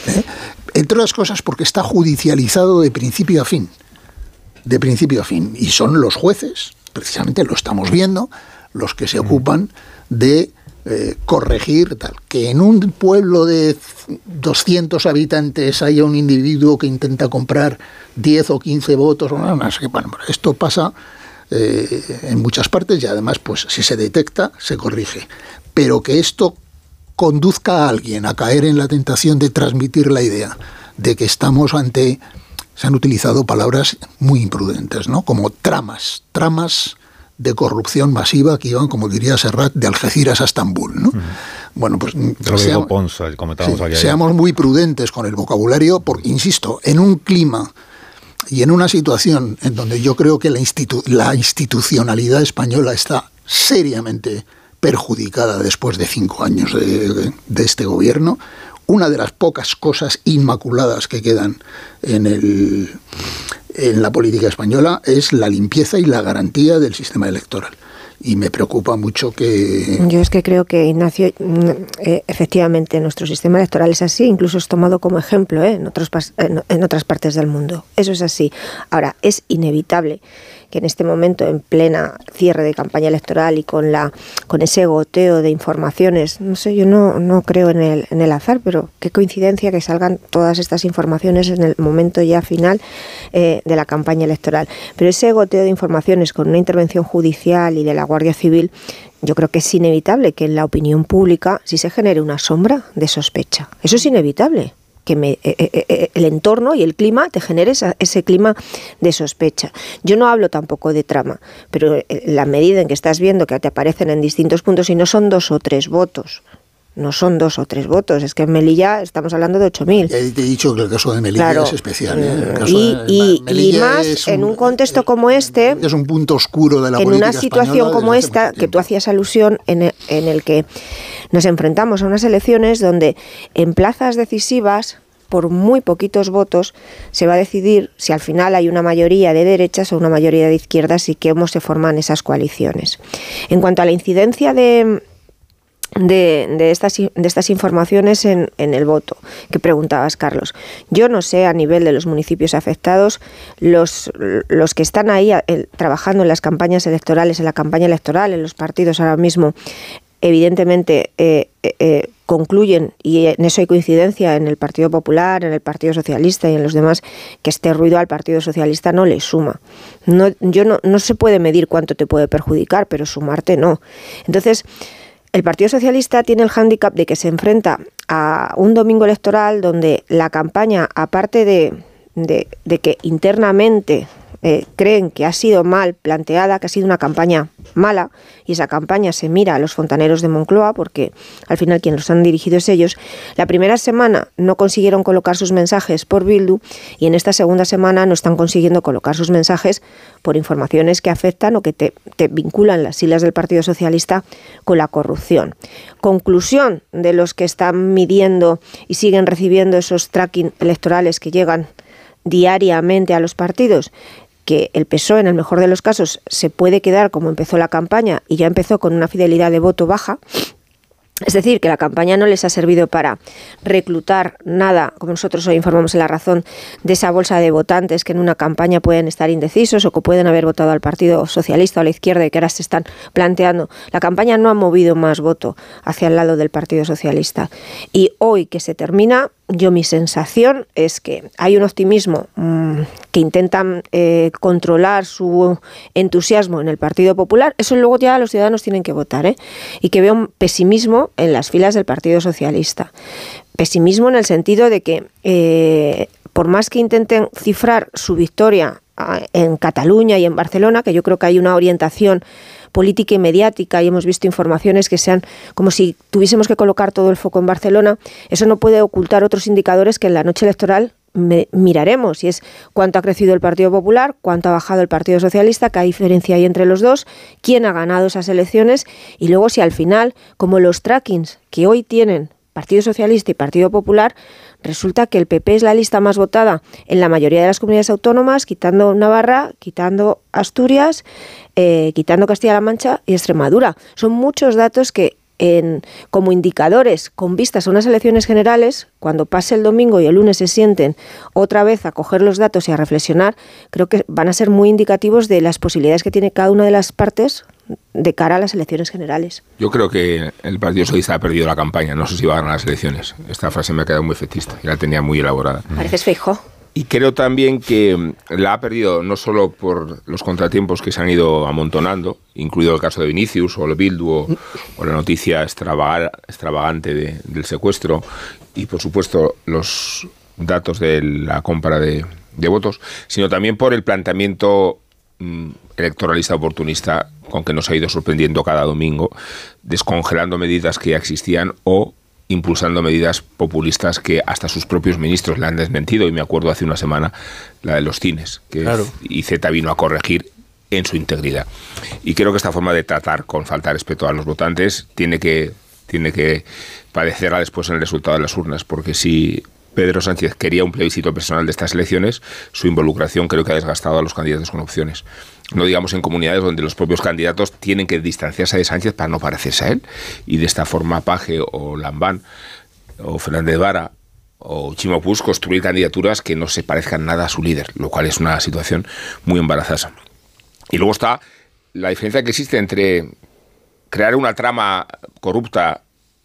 [0.09, 0.25] ¿eh?
[0.75, 3.69] Entre otras cosas porque está judicializado de principio a fin
[4.65, 5.55] de principio a fin.
[5.57, 8.31] Y son los jueces, precisamente lo estamos viendo,
[8.73, 9.71] los que se ocupan
[10.09, 10.51] de
[10.85, 12.15] eh, corregir tal.
[12.29, 13.77] Que en un pueblo de
[14.25, 17.79] 200 habitantes haya un individuo que intenta comprar
[18.17, 20.93] 10 o 15 votos, bueno, esto pasa
[21.51, 25.29] eh, en muchas partes y además, pues si se detecta, se corrige.
[25.75, 26.57] Pero que esto
[27.15, 30.57] conduzca a alguien a caer en la tentación de transmitir la idea
[30.97, 32.19] de que estamos ante
[32.75, 35.23] se han utilizado palabras muy imprudentes, ¿no?
[35.23, 36.97] Como tramas, tramas
[37.39, 41.13] de corrupción masiva que iban, como diría Serrat, de Algeciras a Estambul, ¿no?
[41.75, 42.15] Bueno, pues
[42.57, 43.21] seamos,
[43.95, 47.73] seamos muy prudentes con el vocabulario, porque, insisto, en un clima
[48.49, 50.61] y en una situación en donde yo creo que la,
[51.07, 54.45] la institucionalidad española está seriamente
[54.81, 58.39] perjudicada después de cinco años de, de este gobierno,
[58.87, 61.57] una de las pocas cosas inmaculadas que quedan
[62.03, 62.91] en, el,
[63.75, 67.73] en la política española es la limpieza y la garantía del sistema electoral.
[68.25, 69.99] y me preocupa mucho que...
[70.09, 71.69] Yo es que creo que, Ignacio, mm,
[71.99, 75.73] eh, efectivamente nuestro sistema electoral es así, incluso es tomado como ejemplo ¿eh?
[75.73, 77.85] en, otros, en, en otras partes del mundo.
[77.97, 78.53] Eso es así.
[78.91, 80.21] Ahora, es inevitable
[80.73, 84.11] que en este momento, en plena cierre de campaña electoral y con la
[84.47, 88.33] con ese goteo de informaciones, no sé, yo no, no creo en el, en el
[88.33, 92.81] azar, pero qué coincidencia que salgan todas estas informaciones en el momento ya final
[93.35, 94.67] eh, de la campaña electoral.
[94.97, 98.71] Pero ese goteo de informaciones con una intervención judicial y de la Guardia Civil,
[99.21, 102.87] yo creo que es inevitable que en la opinión pública sí se genere una sombra
[102.95, 103.69] de sospecha.
[103.83, 104.73] Eso es inevitable
[105.05, 108.55] que me, eh, eh, eh, el entorno y el clima te genere ese clima
[109.01, 109.73] de sospecha.
[110.03, 111.41] Yo no hablo tampoco de trama,
[111.71, 115.07] pero la medida en que estás viendo que te aparecen en distintos puntos y no
[115.07, 116.43] son dos o tres votos,
[116.95, 120.09] no son dos o tres votos, es que en Melilla estamos hablando de 8.000.
[120.09, 122.65] Ya te he dicho que el caso de Melilla es especial.
[122.69, 125.77] y, más en un contexto como este.
[125.81, 129.59] Es un punto oscuro de la En una situación como esta, que tú hacías alusión,
[129.67, 130.67] en el, en el que
[131.31, 133.17] nos enfrentamos a unas elecciones donde
[133.55, 134.99] en plazas decisivas
[135.33, 136.75] por muy poquitos votos
[137.11, 140.47] se va a decidir si al final hay una mayoría de derechas o una mayoría
[140.47, 142.99] de izquierdas y cómo se forman esas coaliciones.
[143.49, 145.03] En cuanto a la incidencia de,
[145.95, 149.17] de, estas, de estas informaciones en, en, el voto
[149.51, 150.55] que preguntabas, Carlos.
[150.91, 153.21] Yo no sé a nivel de los municipios afectados,
[153.59, 154.11] los,
[154.49, 155.33] los que están ahí
[155.77, 159.55] trabajando en las campañas electorales, en la campaña electoral, en los partidos ahora mismo,
[160.23, 165.53] evidentemente eh, eh, eh, concluyen, y en eso hay coincidencia en el Partido Popular, en
[165.53, 167.03] el Partido Socialista y en los demás,
[167.43, 169.61] que este ruido al Partido Socialista no le suma.
[170.07, 173.83] No, yo no, no se puede medir cuánto te puede perjudicar, pero sumarte no.
[174.27, 174.65] Entonces,
[175.33, 180.05] el Partido Socialista tiene el hándicap de que se enfrenta a un domingo electoral donde
[180.09, 181.73] la campaña, aparte de,
[182.15, 184.07] de, que internamente
[184.43, 188.11] eh, creen que ha sido mal planteada, que ha sido una campaña mala,
[188.45, 191.13] y esa campaña se mira a los fontaneros de Moncloa, porque
[191.47, 192.97] al final quienes los han dirigido es ellos,
[193.37, 196.59] la primera semana no consiguieron colocar sus mensajes por Bildu
[196.99, 199.81] y en esta segunda semana no están consiguiendo colocar sus mensajes
[200.23, 204.25] por informaciones que afectan o que te, te vinculan las siglas del Partido Socialista
[204.65, 205.55] con la corrupción.
[206.01, 211.69] Conclusión de los que están midiendo y siguen recibiendo esos tracking electorales que llegan
[212.25, 213.93] diariamente a los partidos
[214.45, 217.69] que el PSOE, en el mejor de los casos, se puede quedar como empezó la
[217.69, 220.19] campaña y ya empezó con una fidelidad de voto baja,
[221.27, 223.19] es decir, que la campaña no les ha servido para
[223.63, 226.45] reclutar nada, como nosotros hoy informamos en la razón,
[226.83, 230.27] de esa bolsa de votantes que en una campaña pueden estar indecisos o que pueden
[230.27, 233.69] haber votado al Partido Socialista o a la izquierda y que ahora se están planteando.
[233.93, 237.51] La campaña no ha movido más voto hacia el lado del Partido Socialista.
[237.93, 242.81] Y hoy que se termina, yo mi sensación es que hay un optimismo mm,
[243.11, 245.59] que intentan eh, controlar su
[245.95, 247.55] entusiasmo en el Partido Popular.
[247.59, 249.27] Eso luego ya los ciudadanos tienen que votar.
[249.27, 249.37] ¿eh?
[249.81, 252.93] Y que veo un pesimismo en las filas del Partido Socialista.
[253.57, 259.21] Pesimismo en el sentido de que eh, por más que intenten cifrar su victoria ah,
[259.33, 262.25] en Cataluña y en Barcelona, que yo creo que hay una orientación
[262.73, 265.23] política y mediática y hemos visto informaciones que sean
[265.55, 267.99] como si tuviésemos que colocar todo el foco en Barcelona,
[268.31, 272.43] eso no puede ocultar otros indicadores que en la noche electoral miraremos y es
[272.73, 276.47] cuánto ha crecido el Partido Popular, cuánto ha bajado el Partido Socialista, qué diferencia hay
[276.47, 277.07] entre los dos,
[277.43, 278.87] quién ha ganado esas elecciones
[279.19, 283.71] y luego si al final, como los trackings que hoy tienen Partido Socialista y Partido
[283.71, 284.15] Popular,
[284.63, 287.91] resulta que el PP es la lista más votada en la mayoría de las comunidades
[287.91, 291.05] autónomas, quitando Navarra, quitando Asturias,
[291.57, 293.77] eh, quitando Castilla-La Mancha y Extremadura.
[293.95, 299.57] Son muchos datos que en, como indicadores con vistas a unas elecciones generales, cuando pase
[299.57, 300.95] el domingo y el lunes se sienten
[301.35, 303.35] otra vez a coger los datos y a reflexionar,
[303.71, 306.71] creo que van a ser muy indicativos de las posibilidades que tiene cada una de
[306.71, 307.45] las partes
[307.93, 309.43] de cara a las elecciones generales.
[309.59, 312.37] Yo creo que el Partido Socialista ha perdido la campaña, no sé si va a
[312.37, 313.15] ganar las elecciones.
[313.29, 315.63] Esta frase me ha quedado muy efectista y la tenía muy elaborada.
[315.77, 316.39] Pareces fijo.
[316.75, 321.03] Y creo también que mm, la ha perdido no solo por los contratiempos que se
[321.03, 326.95] han ido amontonando, incluido el caso de Vinicius o el Bildu o, la noticia extravagante
[326.95, 328.03] del secuestro
[328.55, 332.07] y por supuesto los datos de la compra de,
[332.37, 334.82] de votos, sino también por el planteamiento mm,
[335.77, 339.11] electoralista oportunista con que nos ha ido sorprendiendo cada domingo,
[339.63, 341.95] descongelando medidas que ya existían o
[342.29, 346.09] impulsando medidas populistas que hasta sus propios ministros le han desmentido.
[346.09, 347.13] Y me acuerdo hace una semana
[347.63, 348.87] la de los cines, que claro.
[349.03, 350.31] IZ vino a corregir
[350.71, 351.47] en su integridad.
[352.03, 355.19] Y creo que esta forma de tratar con falta de respeto a los votantes tiene
[355.19, 355.53] que,
[355.87, 356.45] tiene que
[356.93, 359.43] padecerla después en el resultado de las urnas, porque si
[359.75, 363.99] Pedro Sánchez quería un plebiscito personal de estas elecciones, su involucración creo que ha desgastado
[363.99, 365.05] a los candidatos con opciones.
[365.55, 369.19] no digamos en comunidades donde los propios candidatos tienen que distanciarse de Sánchez para no
[369.19, 369.83] parecerse a él.
[370.27, 372.23] Y de esta forma Paje o Lambán
[372.99, 373.93] o Fernández Vara
[374.39, 378.07] o Chimo Puig construir candidaturas que no se parezcan nada a su líder, lo cual
[378.07, 378.87] es una situación
[379.25, 379.93] muy embarazosa.
[380.71, 381.21] Y luego está
[381.75, 383.09] la diferencia que existe entre
[383.91, 384.87] crear una trama
[385.21, 385.82] corrupta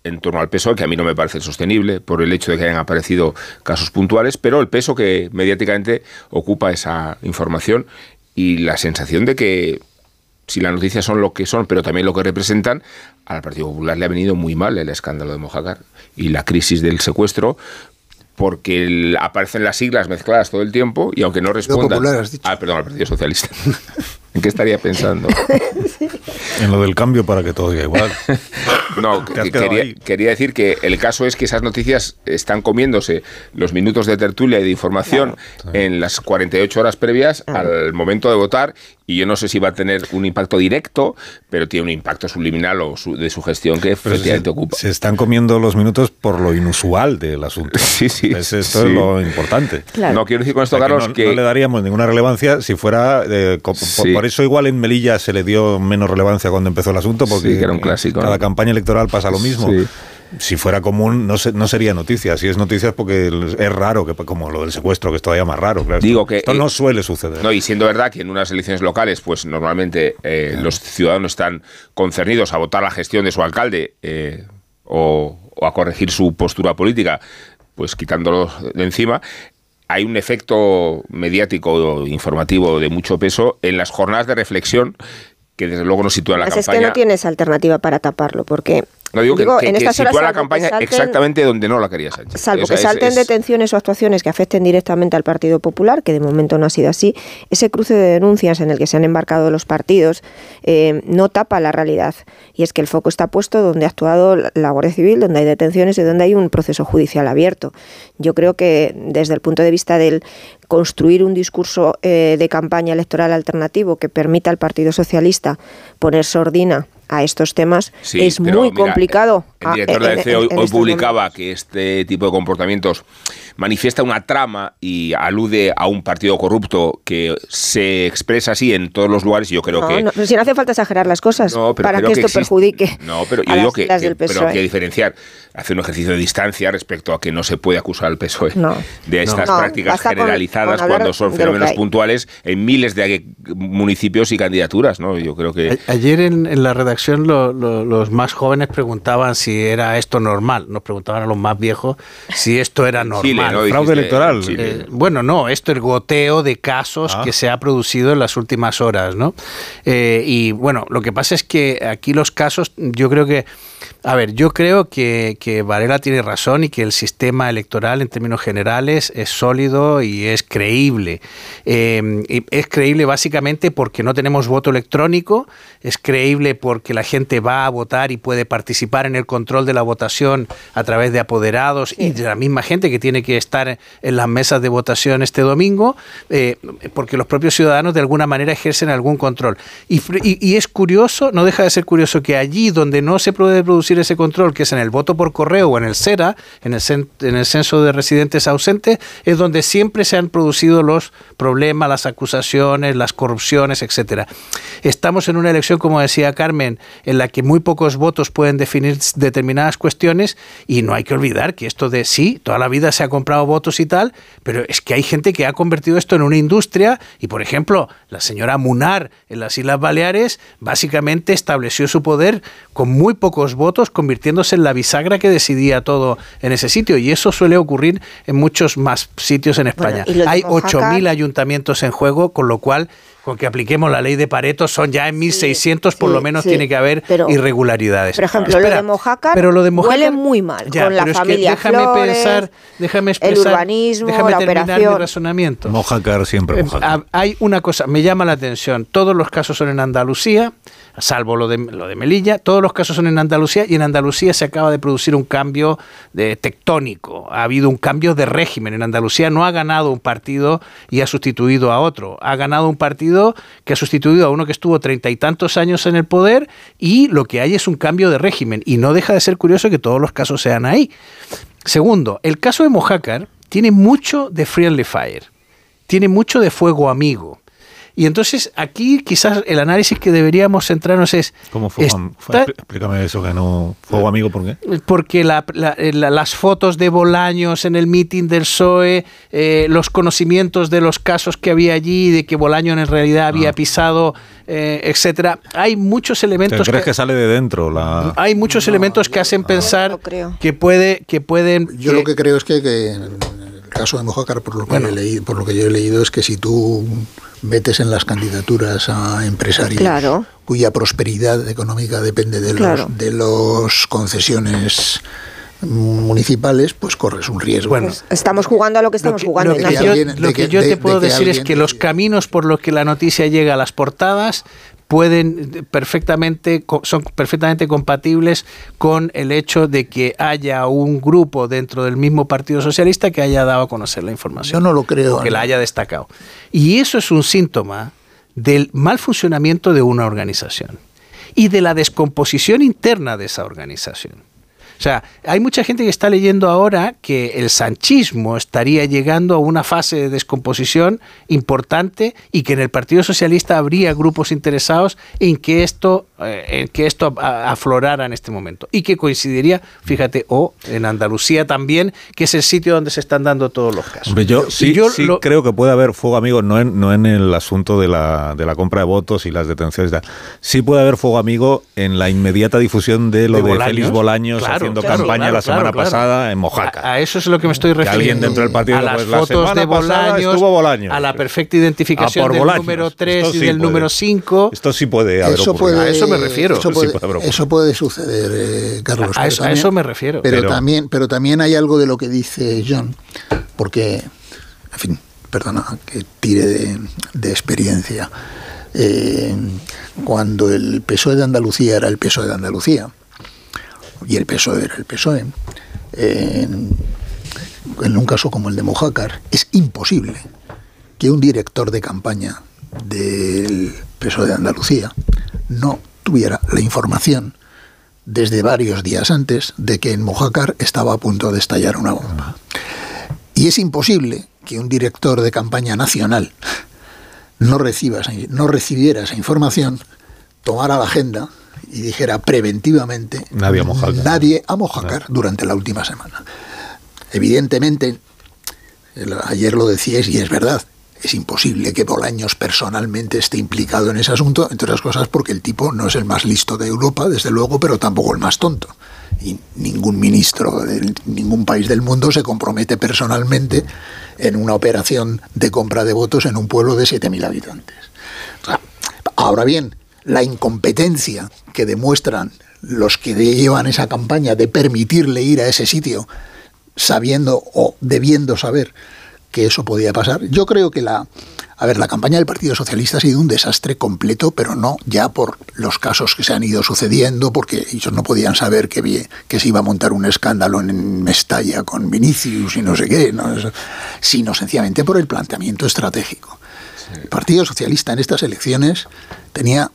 [0.08, 2.58] en torno al peso, que a mí no me parece sostenible por el hecho de
[2.58, 7.86] que hayan aparecido casos puntuales, pero el peso que mediáticamente ocupa esa información
[8.36, 9.82] y la sensación de que
[10.48, 12.82] si las noticias son lo que son, pero también lo que representan,
[13.26, 15.80] al Partido Popular le ha venido muy mal el escándalo de Mojácar
[16.16, 17.58] y la crisis del secuestro,
[18.36, 22.02] porque aparecen las siglas mezcladas todo el tiempo y aunque no respondan...
[22.44, 23.50] Ah, perdón, al Partido Socialista.
[24.38, 25.28] ¿En qué estaría pensando?
[26.60, 28.12] En lo del cambio para que todo diga igual.
[29.02, 33.22] no, quería, quería, decir que el caso es que esas noticias están comiéndose
[33.54, 35.36] los minutos de tertulia y de información
[35.74, 38.74] en las 48 horas previas al momento de votar
[39.10, 41.16] y yo no sé si va a tener un impacto directo,
[41.50, 44.76] pero tiene un impacto subliminal o de su gestión que efectivamente ocupa.
[44.76, 47.80] Se están comiendo los minutos por lo inusual del asunto.
[47.98, 48.32] Sí, sí.
[48.32, 49.84] esto es lo importante.
[50.14, 53.24] No quiero decir con esto, Carlos, que, no, le daríamos ninguna relevancia si fuera.
[53.28, 53.60] Eh,
[54.14, 57.58] por, eso, igual en Melilla se le dio menos relevancia cuando empezó el asunto, porque
[57.58, 58.20] era un clásico.
[58.20, 59.72] cada campaña electoral pasa lo mismo
[60.40, 62.38] si fuera común no, no sería noticia.
[62.38, 65.46] Si es noticia es porque es raro, que como lo del secuestro, que es todavía
[65.46, 65.86] más raro.
[66.02, 67.44] Digo que esto no suele suceder.
[67.44, 71.64] No, y siendo verdad que en unas elecciones locales, pues normalmente eh, los ciudadanos están
[71.94, 74.46] concernidos a votar la gestión de su alcalde eh,
[74.84, 77.20] o, o a corregir su postura política,
[77.76, 79.22] pues quitándolo de encima
[79.90, 84.98] hay un efecto mediático informativo de mucho peso en las jornadas de reflexión
[85.58, 86.60] que desde luego no sitúa la campaña.
[86.60, 88.86] Es que no tienes alternativa para taparlo, porque
[89.18, 92.40] no digo, que, en estas horas la campaña exactamente donde no la quería Sánchez.
[92.40, 96.58] Salvo que salten detenciones o actuaciones que afecten directamente al Partido Popular, que de momento
[96.58, 97.16] no ha sido así,
[97.50, 100.24] ese cruce de denuncias en el que se han embarcado los partidos
[100.64, 102.16] eh, no tapa la realidad.
[102.54, 105.46] Y es que el foco está puesto donde ha actuado la Guardia Civil, donde hay
[105.46, 107.74] detenciones y donde hay un proceso judicial abierto.
[108.18, 110.24] Yo creo que desde el punto de vista del
[110.68, 115.58] construir un discurso eh, de campaña electoral alternativo que permita al Partido Socialista
[116.00, 119.46] poner sordina a estos temas es muy complicado.
[119.60, 123.04] El, director de la hoy, publicaba que este tipo de comportamientos
[123.58, 129.10] manifiesta una trama y alude a un partido corrupto que se expresa así en todos
[129.10, 129.50] los lugares.
[129.50, 130.04] Yo creo que.
[130.04, 132.98] No, si no hace falta exagerar las cosas para que esto perjudique.
[133.02, 133.88] No, pero yo digo que,
[134.18, 135.16] pero hay que diferenciar,
[135.54, 138.54] hacer un ejercicio de distancia respecto a que no se puede acusar al PSOE
[139.08, 145.00] de estas prácticas generalizadas cuando son fenómenos puntuales en miles de municipios y candidaturas.
[145.00, 145.18] ¿no?
[145.18, 145.80] Yo creo que.
[145.88, 150.66] Ayer en, la redacción los más jóvenes preguntaban si era esto normal.
[150.70, 151.98] Nos preguntaban a los más viejos
[152.34, 153.70] si esto era normal.
[153.70, 154.42] Fraude electoral.
[154.48, 157.22] Eh, bueno, no, esto es goteo de casos ah.
[157.24, 159.34] que se ha producido en las últimas horas, ¿no?
[159.86, 163.46] Eh, y bueno, lo que pasa es que aquí los casos, yo creo que
[164.08, 168.08] a ver, yo creo que, que, Varela tiene razón y que el sistema electoral en
[168.08, 171.20] términos generales es sólido y es creíble.
[171.66, 175.46] Eh, es creíble básicamente porque no tenemos voto electrónico,
[175.82, 179.74] es creíble porque la gente va a votar y puede participar en el control de
[179.74, 183.78] la votación a través de apoderados y de la misma gente que tiene que estar
[184.02, 185.98] en las mesas de votación este domingo,
[186.30, 186.56] eh,
[186.94, 189.58] porque los propios ciudadanos de alguna manera ejercen algún control.
[189.90, 193.66] Y, y es curioso, no deja de ser curioso que allí donde no se puede
[193.66, 196.74] producir ese control, que es en el voto por correo o en el CERA, en
[196.74, 196.82] el,
[197.22, 202.06] en el censo de residentes ausentes, es donde siempre se han producido los problemas, las
[202.06, 204.28] acusaciones, las corrupciones, etcétera.
[204.82, 208.98] Estamos en una elección, como decía Carmen, en la que muy pocos votos pueden definir
[209.16, 213.04] determinadas cuestiones y no hay que olvidar que esto de sí, toda la vida se
[213.04, 214.14] ha comprado votos y tal,
[214.44, 217.88] pero es que hay gente que ha convertido esto en una industria y, por ejemplo,
[218.10, 222.42] la señora Munar en las Islas Baleares básicamente estableció su poder
[222.74, 226.98] con muy pocos votos, convirtiéndose en la bisagra que decidía todo en ese sitio.
[226.98, 230.04] Y eso suele ocurrir en muchos más sitios en España.
[230.28, 231.27] Hay 8.000 ayuntamientos
[231.84, 232.90] en juego, con lo cual
[233.28, 236.70] con que apliquemos la ley de Pareto son ya en 1600 por lo menos tiene
[236.70, 238.16] que haber irregularidades.
[238.16, 241.88] Por ejemplo, lo, de Mojácar pero lo de huele muy mal con la familia déjame
[241.94, 242.50] pensar,
[242.80, 244.94] déjame expresar, el urbanismo, déjame la terminar operación.
[244.94, 245.68] mi razonamiento.
[245.68, 247.04] Mojácar siempre Mojácar.
[247.12, 250.54] Hay una cosa, me llama la atención, todos los casos son en Andalucía,
[250.98, 254.34] salvo lo de, lo de Melilla, todos los casos son en Andalucía y en Andalucía
[254.34, 255.78] se acaba de producir un cambio
[256.14, 258.74] de tectónico, ha habido un cambio de régimen.
[258.74, 262.78] En Andalucía no ha ganado un partido y ha sustituido a otro, ha ganado un
[262.78, 263.17] partido
[263.64, 267.08] que ha sustituido a uno que estuvo treinta y tantos años en el poder y
[267.08, 269.80] lo que hay es un cambio de régimen y no deja de ser curioso que
[269.80, 270.92] todos los casos sean ahí.
[271.66, 275.24] Segundo, el caso de Mojácar tiene mucho de friendly fire,
[275.88, 277.40] tiene mucho de fuego amigo
[278.00, 281.34] Y entonces aquí quizás el análisis que deberíamos centrarnos es...
[281.52, 281.88] ¿Cómo fue?
[281.88, 283.76] está- Fue- Explícame eso que no...
[283.82, 284.56] Fuego amigo, ¿por qué?
[284.86, 289.66] porque la- la- eh, la- las fotos de Bolaños en el meeting del PSOE, eh,
[289.70, 294.14] los conocimientos de los casos que había allí, de que Bolaños en realidad había pisado,
[294.46, 298.14] eh, etcétera, hay muchos ¿Te elementos crees que, que sale de dentro la...?
[298.16, 299.98] hay muchos elementos que hacen pensar
[300.40, 303.12] que puede que pueden Yo lo que creo es que, que en el
[303.70, 304.90] caso de Mojácar, por lo, que Bueno.
[304.90, 306.86] he leído, por lo que yo he leído, es que si tú
[307.42, 310.26] metes en las candidaturas a empresarios Claro.
[310.46, 312.84] cuya prosperidad económica depende de Claro.
[312.90, 315.02] los de los concesiones
[315.62, 317.70] municipales, pues corres un riesgo.
[317.70, 319.56] Bueno, Estamos jugando a lo que estamos jugando.
[319.58, 321.56] lo que yo, alguien- lo que que- yo te de puedo decir es alguien- que
[321.56, 324.44] los caminos por los que la noticia llega a las portadas
[324.88, 328.46] pueden perfectamente co- son perfectamente compatibles
[328.78, 333.44] con el hecho de que haya un grupo dentro del mismo Partido Socialista que haya
[333.46, 334.62] dado a conocer la información.
[334.62, 335.18] Yo no lo creo.
[335.18, 336.08] o que la haya destacado.
[336.52, 337.92] Y eso es un síntoma
[338.36, 340.78] del mal funcionamiento de una organización
[341.36, 344.14] y de la descomposición interna de esa organización.
[344.78, 349.38] O sea, hay mucha gente que está leyendo ahora que el sanchismo estaría llegando a
[349.38, 355.38] una fase de descomposición importante y que en el Partido Socialista habría grupos interesados en
[355.38, 358.68] que esto, eh, en que esto aflorara en este momento.
[358.72, 363.24] Y que coincidiría, fíjate, o en Andalucía también, que es el sitio donde se están
[363.24, 364.08] dando todos los casos.
[364.10, 366.94] Hombre, yo sí, yo sí lo- creo que puede haber fuego amigo, no en, no
[366.94, 369.92] en el asunto de la, de la compra de votos y las detenciones.
[369.92, 370.02] y tal.
[370.42, 373.68] Sí puede haber fuego amigo en la inmediata difusión de lo ¿De de, Bolaños?
[373.68, 375.90] Félix Bolaños Claro, haciendo claro, campaña claro, la semana claro, claro.
[375.92, 376.80] pasada en Mojaca.
[376.82, 378.00] A, a eso es lo que me estoy Que refiriendo.
[378.00, 380.94] alguien dentro del partido, a las pues, la fotos semana de Bolaños, estuvo Bolaños.
[380.94, 382.64] a la perfecta A identificación por del Bolaños.
[382.66, 383.68] número 3 Esto y sí del puede.
[383.70, 384.50] número 5.
[384.54, 386.56] Esto sí puede haber Eso puede, A eso me refiero.
[386.56, 387.30] Eso Eso puede, puede haber ocurrido.
[387.32, 389.10] eso puede suceder, eh, Carlos.
[389.18, 390.22] A pero eso- a eso me refiero.
[390.22, 392.96] Pero, Pero- también, pero también hay algo de lo que dice John,
[393.56, 393.96] porque,
[394.74, 395.00] en fin,
[395.30, 396.80] perdona que tire de,
[397.14, 398.10] de experiencia.
[398.74, 399.36] Eh,
[400.04, 402.90] cuando el PSOE de Andalucía era el PSOE de Andalucía
[404.06, 405.26] y el PSOE era el PSOE,
[405.94, 406.78] en,
[407.82, 410.16] en un caso como el de Mojácar, es imposible
[410.98, 412.42] que un director de campaña
[412.86, 414.92] del PSOE de Andalucía
[415.50, 417.36] no tuviera la información
[418.06, 422.38] desde varios días antes de que en Mojácar estaba a punto de estallar una bomba.
[423.36, 426.32] Y es imposible que un director de campaña nacional
[427.40, 429.80] no, reciba no recibiera esa información,
[430.44, 431.30] tomara la agenda
[431.72, 434.04] y dijera preventivamente Nadie a Mojácar.
[434.04, 436.24] nadie a Mojácar durante la última semana.
[437.12, 438.00] Evidentemente,
[439.26, 440.62] ayer lo decíais y es verdad,
[441.02, 445.42] es imposible que Bolaños personalmente esté implicado en ese asunto, entre otras cosas porque el
[445.42, 448.76] tipo no es el más listo de Europa, desde luego, pero tampoco el más tonto.
[449.22, 453.64] Y ningún ministro de ningún país del mundo se compromete personalmente
[454.18, 457.76] en una operación de compra de votos en un pueblo de 7.000 habitantes.
[459.16, 459.76] Ahora bien,
[460.08, 462.32] la incompetencia que demuestran
[462.62, 466.08] los que llevan esa campaña de permitirle ir a ese sitio
[466.76, 468.74] sabiendo o debiendo saber
[469.32, 470.22] que eso podía pasar.
[470.30, 471.06] Yo creo que la,
[471.58, 475.10] a ver, la campaña del Partido Socialista ha sido un desastre completo, pero no ya
[475.10, 479.40] por los casos que se han ido sucediendo, porque ellos no podían saber que, que
[479.40, 483.14] se iba a montar un escándalo en Mestalla con Vinicius y no sé qué,
[484.00, 486.40] sino sencillamente por el planteamiento estratégico.
[486.94, 488.88] El Partido Socialista en estas elecciones
[489.34, 489.70] tenía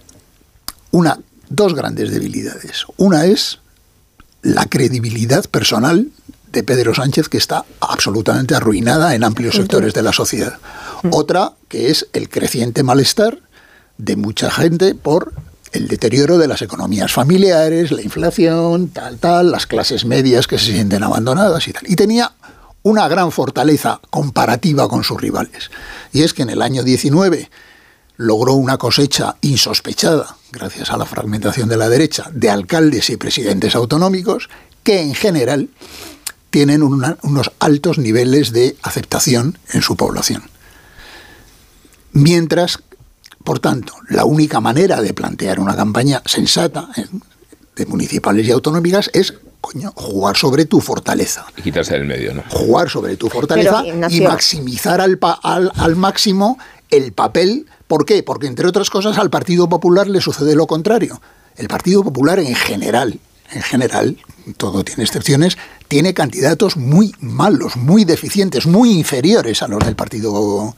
[0.92, 1.18] una,
[1.48, 2.86] dos grandes debilidades.
[2.96, 3.58] Una es
[4.42, 6.08] la credibilidad personal
[6.52, 10.58] de Pedro Sánchez, que está absolutamente arruinada en amplios sectores de la sociedad.
[11.10, 13.38] Otra, que es el creciente malestar
[13.98, 15.32] de mucha gente por
[15.72, 20.72] el deterioro de las economías familiares, la inflación, tal, tal, las clases medias que se
[20.72, 21.84] sienten abandonadas y tal.
[21.86, 22.32] Y tenía
[22.82, 25.70] una gran fortaleza comparativa con sus rivales.
[26.12, 27.48] Y es que en el año 19
[28.22, 33.74] logró una cosecha insospechada, gracias a la fragmentación de la derecha, de alcaldes y presidentes
[33.74, 34.48] autonómicos,
[34.82, 35.68] que en general
[36.50, 40.42] tienen una- unos altos niveles de aceptación en su población.
[42.12, 42.78] Mientras,
[43.44, 46.88] por tanto, la única manera de plantear una campaña sensata
[47.76, 51.46] de municipales y autonómicas es coño, jugar sobre tu fortaleza.
[51.56, 52.42] Y quitarse del medio, ¿no?
[52.50, 56.58] Jugar sobre tu fortaleza Pero, y maximizar al, pa- al, al máximo
[56.90, 57.66] el papel.
[57.92, 58.22] ¿Por qué?
[58.22, 61.20] Porque, entre otras cosas, al Partido Popular le sucede lo contrario.
[61.56, 63.20] El Partido Popular en general,
[63.50, 64.16] en general,
[64.56, 70.74] todo tiene excepciones, tiene candidatos muy malos, muy deficientes, muy inferiores a los del Partido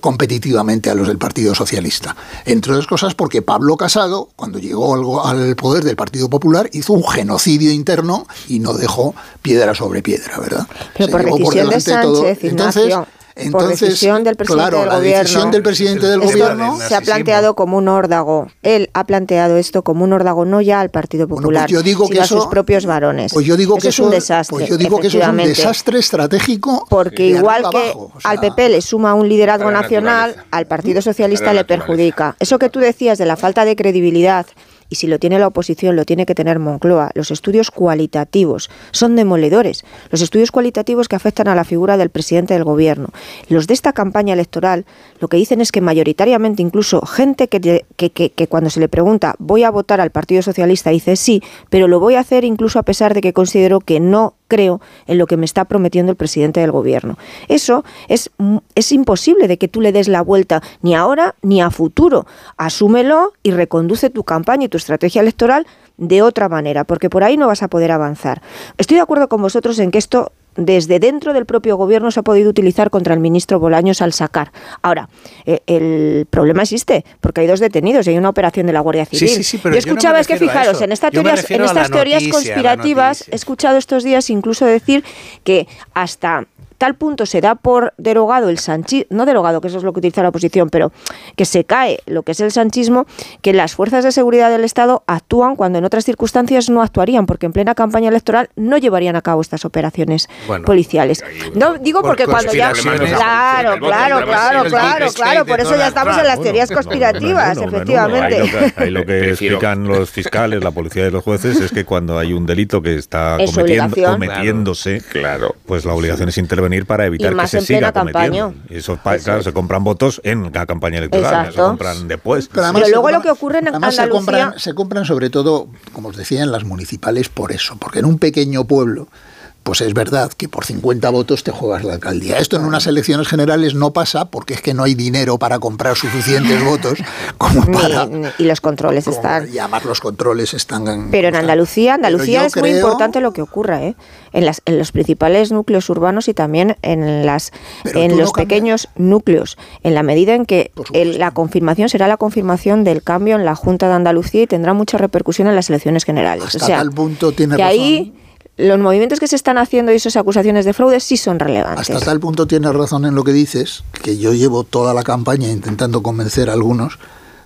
[0.00, 2.14] competitivamente a los del Partido Socialista.
[2.44, 7.04] Entre otras cosas porque Pablo Casado, cuando llegó al, poder del Partido Popular, hizo un
[7.04, 10.68] genocidio interno y no dejó piedra sobre piedra, ¿verdad?
[10.96, 11.80] Pero Se por decisión de.
[11.80, 12.94] Sánchez,
[13.34, 13.46] Entonces.
[13.46, 15.18] Entonces, decisión del presidente claro, del la gobierno.
[15.22, 18.48] decisión del presidente del Esto gobierno se ha planteado como un órdago.
[18.62, 22.06] Él ha planteado esto como un órdago no ya al Partido Popular, pues yo digo
[22.06, 23.32] sino que a sus eso- propios varones.
[23.32, 24.56] Pues yo digo eso que es eso un desastre.
[24.58, 26.86] Pues yo digo que eso es un desastre estratégico.
[26.88, 28.12] Porque igual que abajo.
[28.24, 32.36] al PP le suma un liderazgo nacional, al Partido Socialista le perjudica.
[32.38, 34.46] Eso que tú decías de la falta de credibilidad,
[34.92, 39.16] y si lo tiene la oposición, lo tiene que tener Moncloa, los estudios cualitativos son
[39.16, 39.86] demoledores.
[40.10, 43.08] Los estudios cualitativos que afectan a la figura del presidente del gobierno.
[43.48, 44.84] Los de esta campaña electoral
[45.18, 49.64] lo que dicen es que mayoritariamente incluso gente que, que, cuando se le pregunta voy
[49.64, 53.14] a votar al Partido Socialista dice sí, pero lo voy a hacer incluso a pesar
[53.14, 56.72] de que considero que no creo en lo que me está prometiendo el presidente del
[56.72, 57.18] gobierno.
[57.48, 58.30] Eso es,
[58.74, 62.26] es imposible de que tú le des la vuelta ni ahora ni a futuro.
[62.56, 67.36] Asúmelo y reconduce tu campaña y tu estrategia electoral de otra manera, porque por ahí
[67.36, 68.42] no vas a poder avanzar.
[68.76, 72.22] Estoy de acuerdo con vosotros en que esto desde dentro del propio gobierno se ha
[72.22, 74.52] podido utilizar contra el ministro Bolaños al sacar.
[74.82, 75.08] Ahora,
[75.46, 79.06] eh, el problema existe, porque hay dos detenidos y hay una operación de la Guardia
[79.06, 79.34] Sí, Civil.
[79.34, 81.62] sí, sí, pero yo yo no escuchaba, es que fijaros, en, estas Yo teorías, en
[81.62, 85.04] estas noticia, conspirativas he escuchado estos días incluso decir
[85.44, 86.46] que hasta
[86.82, 90.00] tal punto se da por derogado el sanchismo, no derogado, que eso es lo que
[90.00, 90.90] utiliza la oposición, pero
[91.36, 93.06] que se cae lo que es el sanchismo,
[93.40, 97.46] que las fuerzas de seguridad del Estado actúan cuando en otras circunstancias no actuarían, porque
[97.46, 100.64] en plena campaña electoral no llevarían a cabo estas operaciones Bueno.
[100.64, 101.22] policiales.
[101.54, 102.72] No digo Por porque cuando ya...
[102.72, 108.72] Claro, claro, claro, claro, claro, por eso ya estamos en las teorías conspirativas, efectivamente.
[108.76, 112.32] Ahí lo que, explican los fiscales, la policía y los jueces es que cuando hay
[112.32, 114.12] un delito que está Es cometiendo- obligación.
[114.14, 115.54] cometiéndose, claro.
[115.66, 118.42] pues la obligación es intervenir para evitar Y que más se en siga plena campaña.
[118.44, 118.74] cometiendo.
[118.74, 122.48] Y eso, claro, se compran votos en la campaña electoral, no se compran después.
[122.48, 125.04] Pero además Pero luego compran- lo que ocurre en además se Andalucía- compran, se compran
[125.04, 129.08] sobre todo, como os decía, en las municipales por eso, porque en un pequeño pueblo
[129.62, 132.38] pues es verdad que por 50 votos te juegas la alcaldía.
[132.38, 135.96] Esto en unas elecciones generales no pasa porque es que no hay dinero para comprar
[135.96, 136.98] suficientes votos
[137.38, 138.06] como para...
[138.06, 139.48] ni- y los controles están.
[139.52, 141.08] Y además los controles están...
[141.10, 143.94] Pero en Andalucía, Andalucía es muy importante lo que ocurra, ¿eh?
[144.32, 147.52] En, las, en los principales núcleos urbanos y también en las
[147.84, 152.16] en los no pequeños núcleos, en la medida en que el- la confirmación será la
[152.16, 156.04] confirmación del cambio en la Junta de Andalucía y tendrá mucha repercusión en las elecciones
[156.04, 156.44] generales.
[156.46, 157.78] Hasta o sea, tal punto tiene que razón.
[157.78, 158.12] ahí
[158.68, 161.90] los movimientos que se están haciendo y esas acusaciones de fraude sí son relevantes.
[161.90, 165.48] Hasta tal punto tienes razón en lo que dices, que yo llevo toda la campaña
[165.48, 166.98] intentando convencer a algunos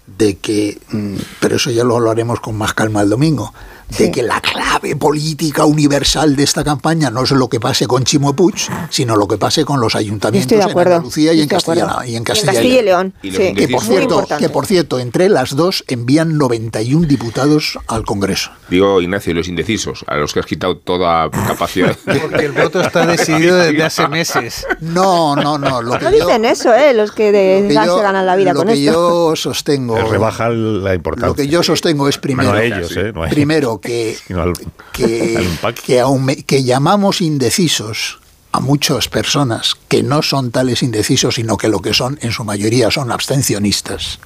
[0.06, 3.52] de que, mm, pero eso ya lo hablaremos con más calma el domingo,
[3.98, 8.04] de que la clave política universal de esta campaña no es lo que pase con
[8.04, 8.54] Chimo Puig,
[8.90, 12.12] sino lo que pase con los ayuntamientos de en Andalucía y en, Castilla, y en
[12.12, 13.54] Y en Castilla, y León, Y sí.
[13.54, 18.50] Que por, cierto, que por cierto, entre las dos envían 91 diputados al Congreso.
[18.68, 21.96] Digo, Ignacio, los indecisos, a los que has quitado toda capacidad.
[22.04, 24.66] Porque el voto está decidido desde hace meses.
[24.80, 25.80] No, no, no.
[25.82, 26.92] Lo que No yo, dicen eso, ¿eh?
[26.92, 29.30] Los que de lo que gas yo- se ganan la vida lo con que esto.
[29.30, 29.96] yo sostengo.
[29.96, 31.28] Rebaja la importancia.
[31.28, 33.12] Lo que yo sostengo es primero, No a ellos, ¿eh?
[33.14, 33.34] No a ellos.
[33.34, 34.52] primero que, al-
[34.92, 38.18] que, al que, aume- que llamamos indecisos
[38.52, 42.42] a muchas personas que no son tales indecisos, sino que lo que son en su
[42.44, 44.18] mayoría son abstencionistas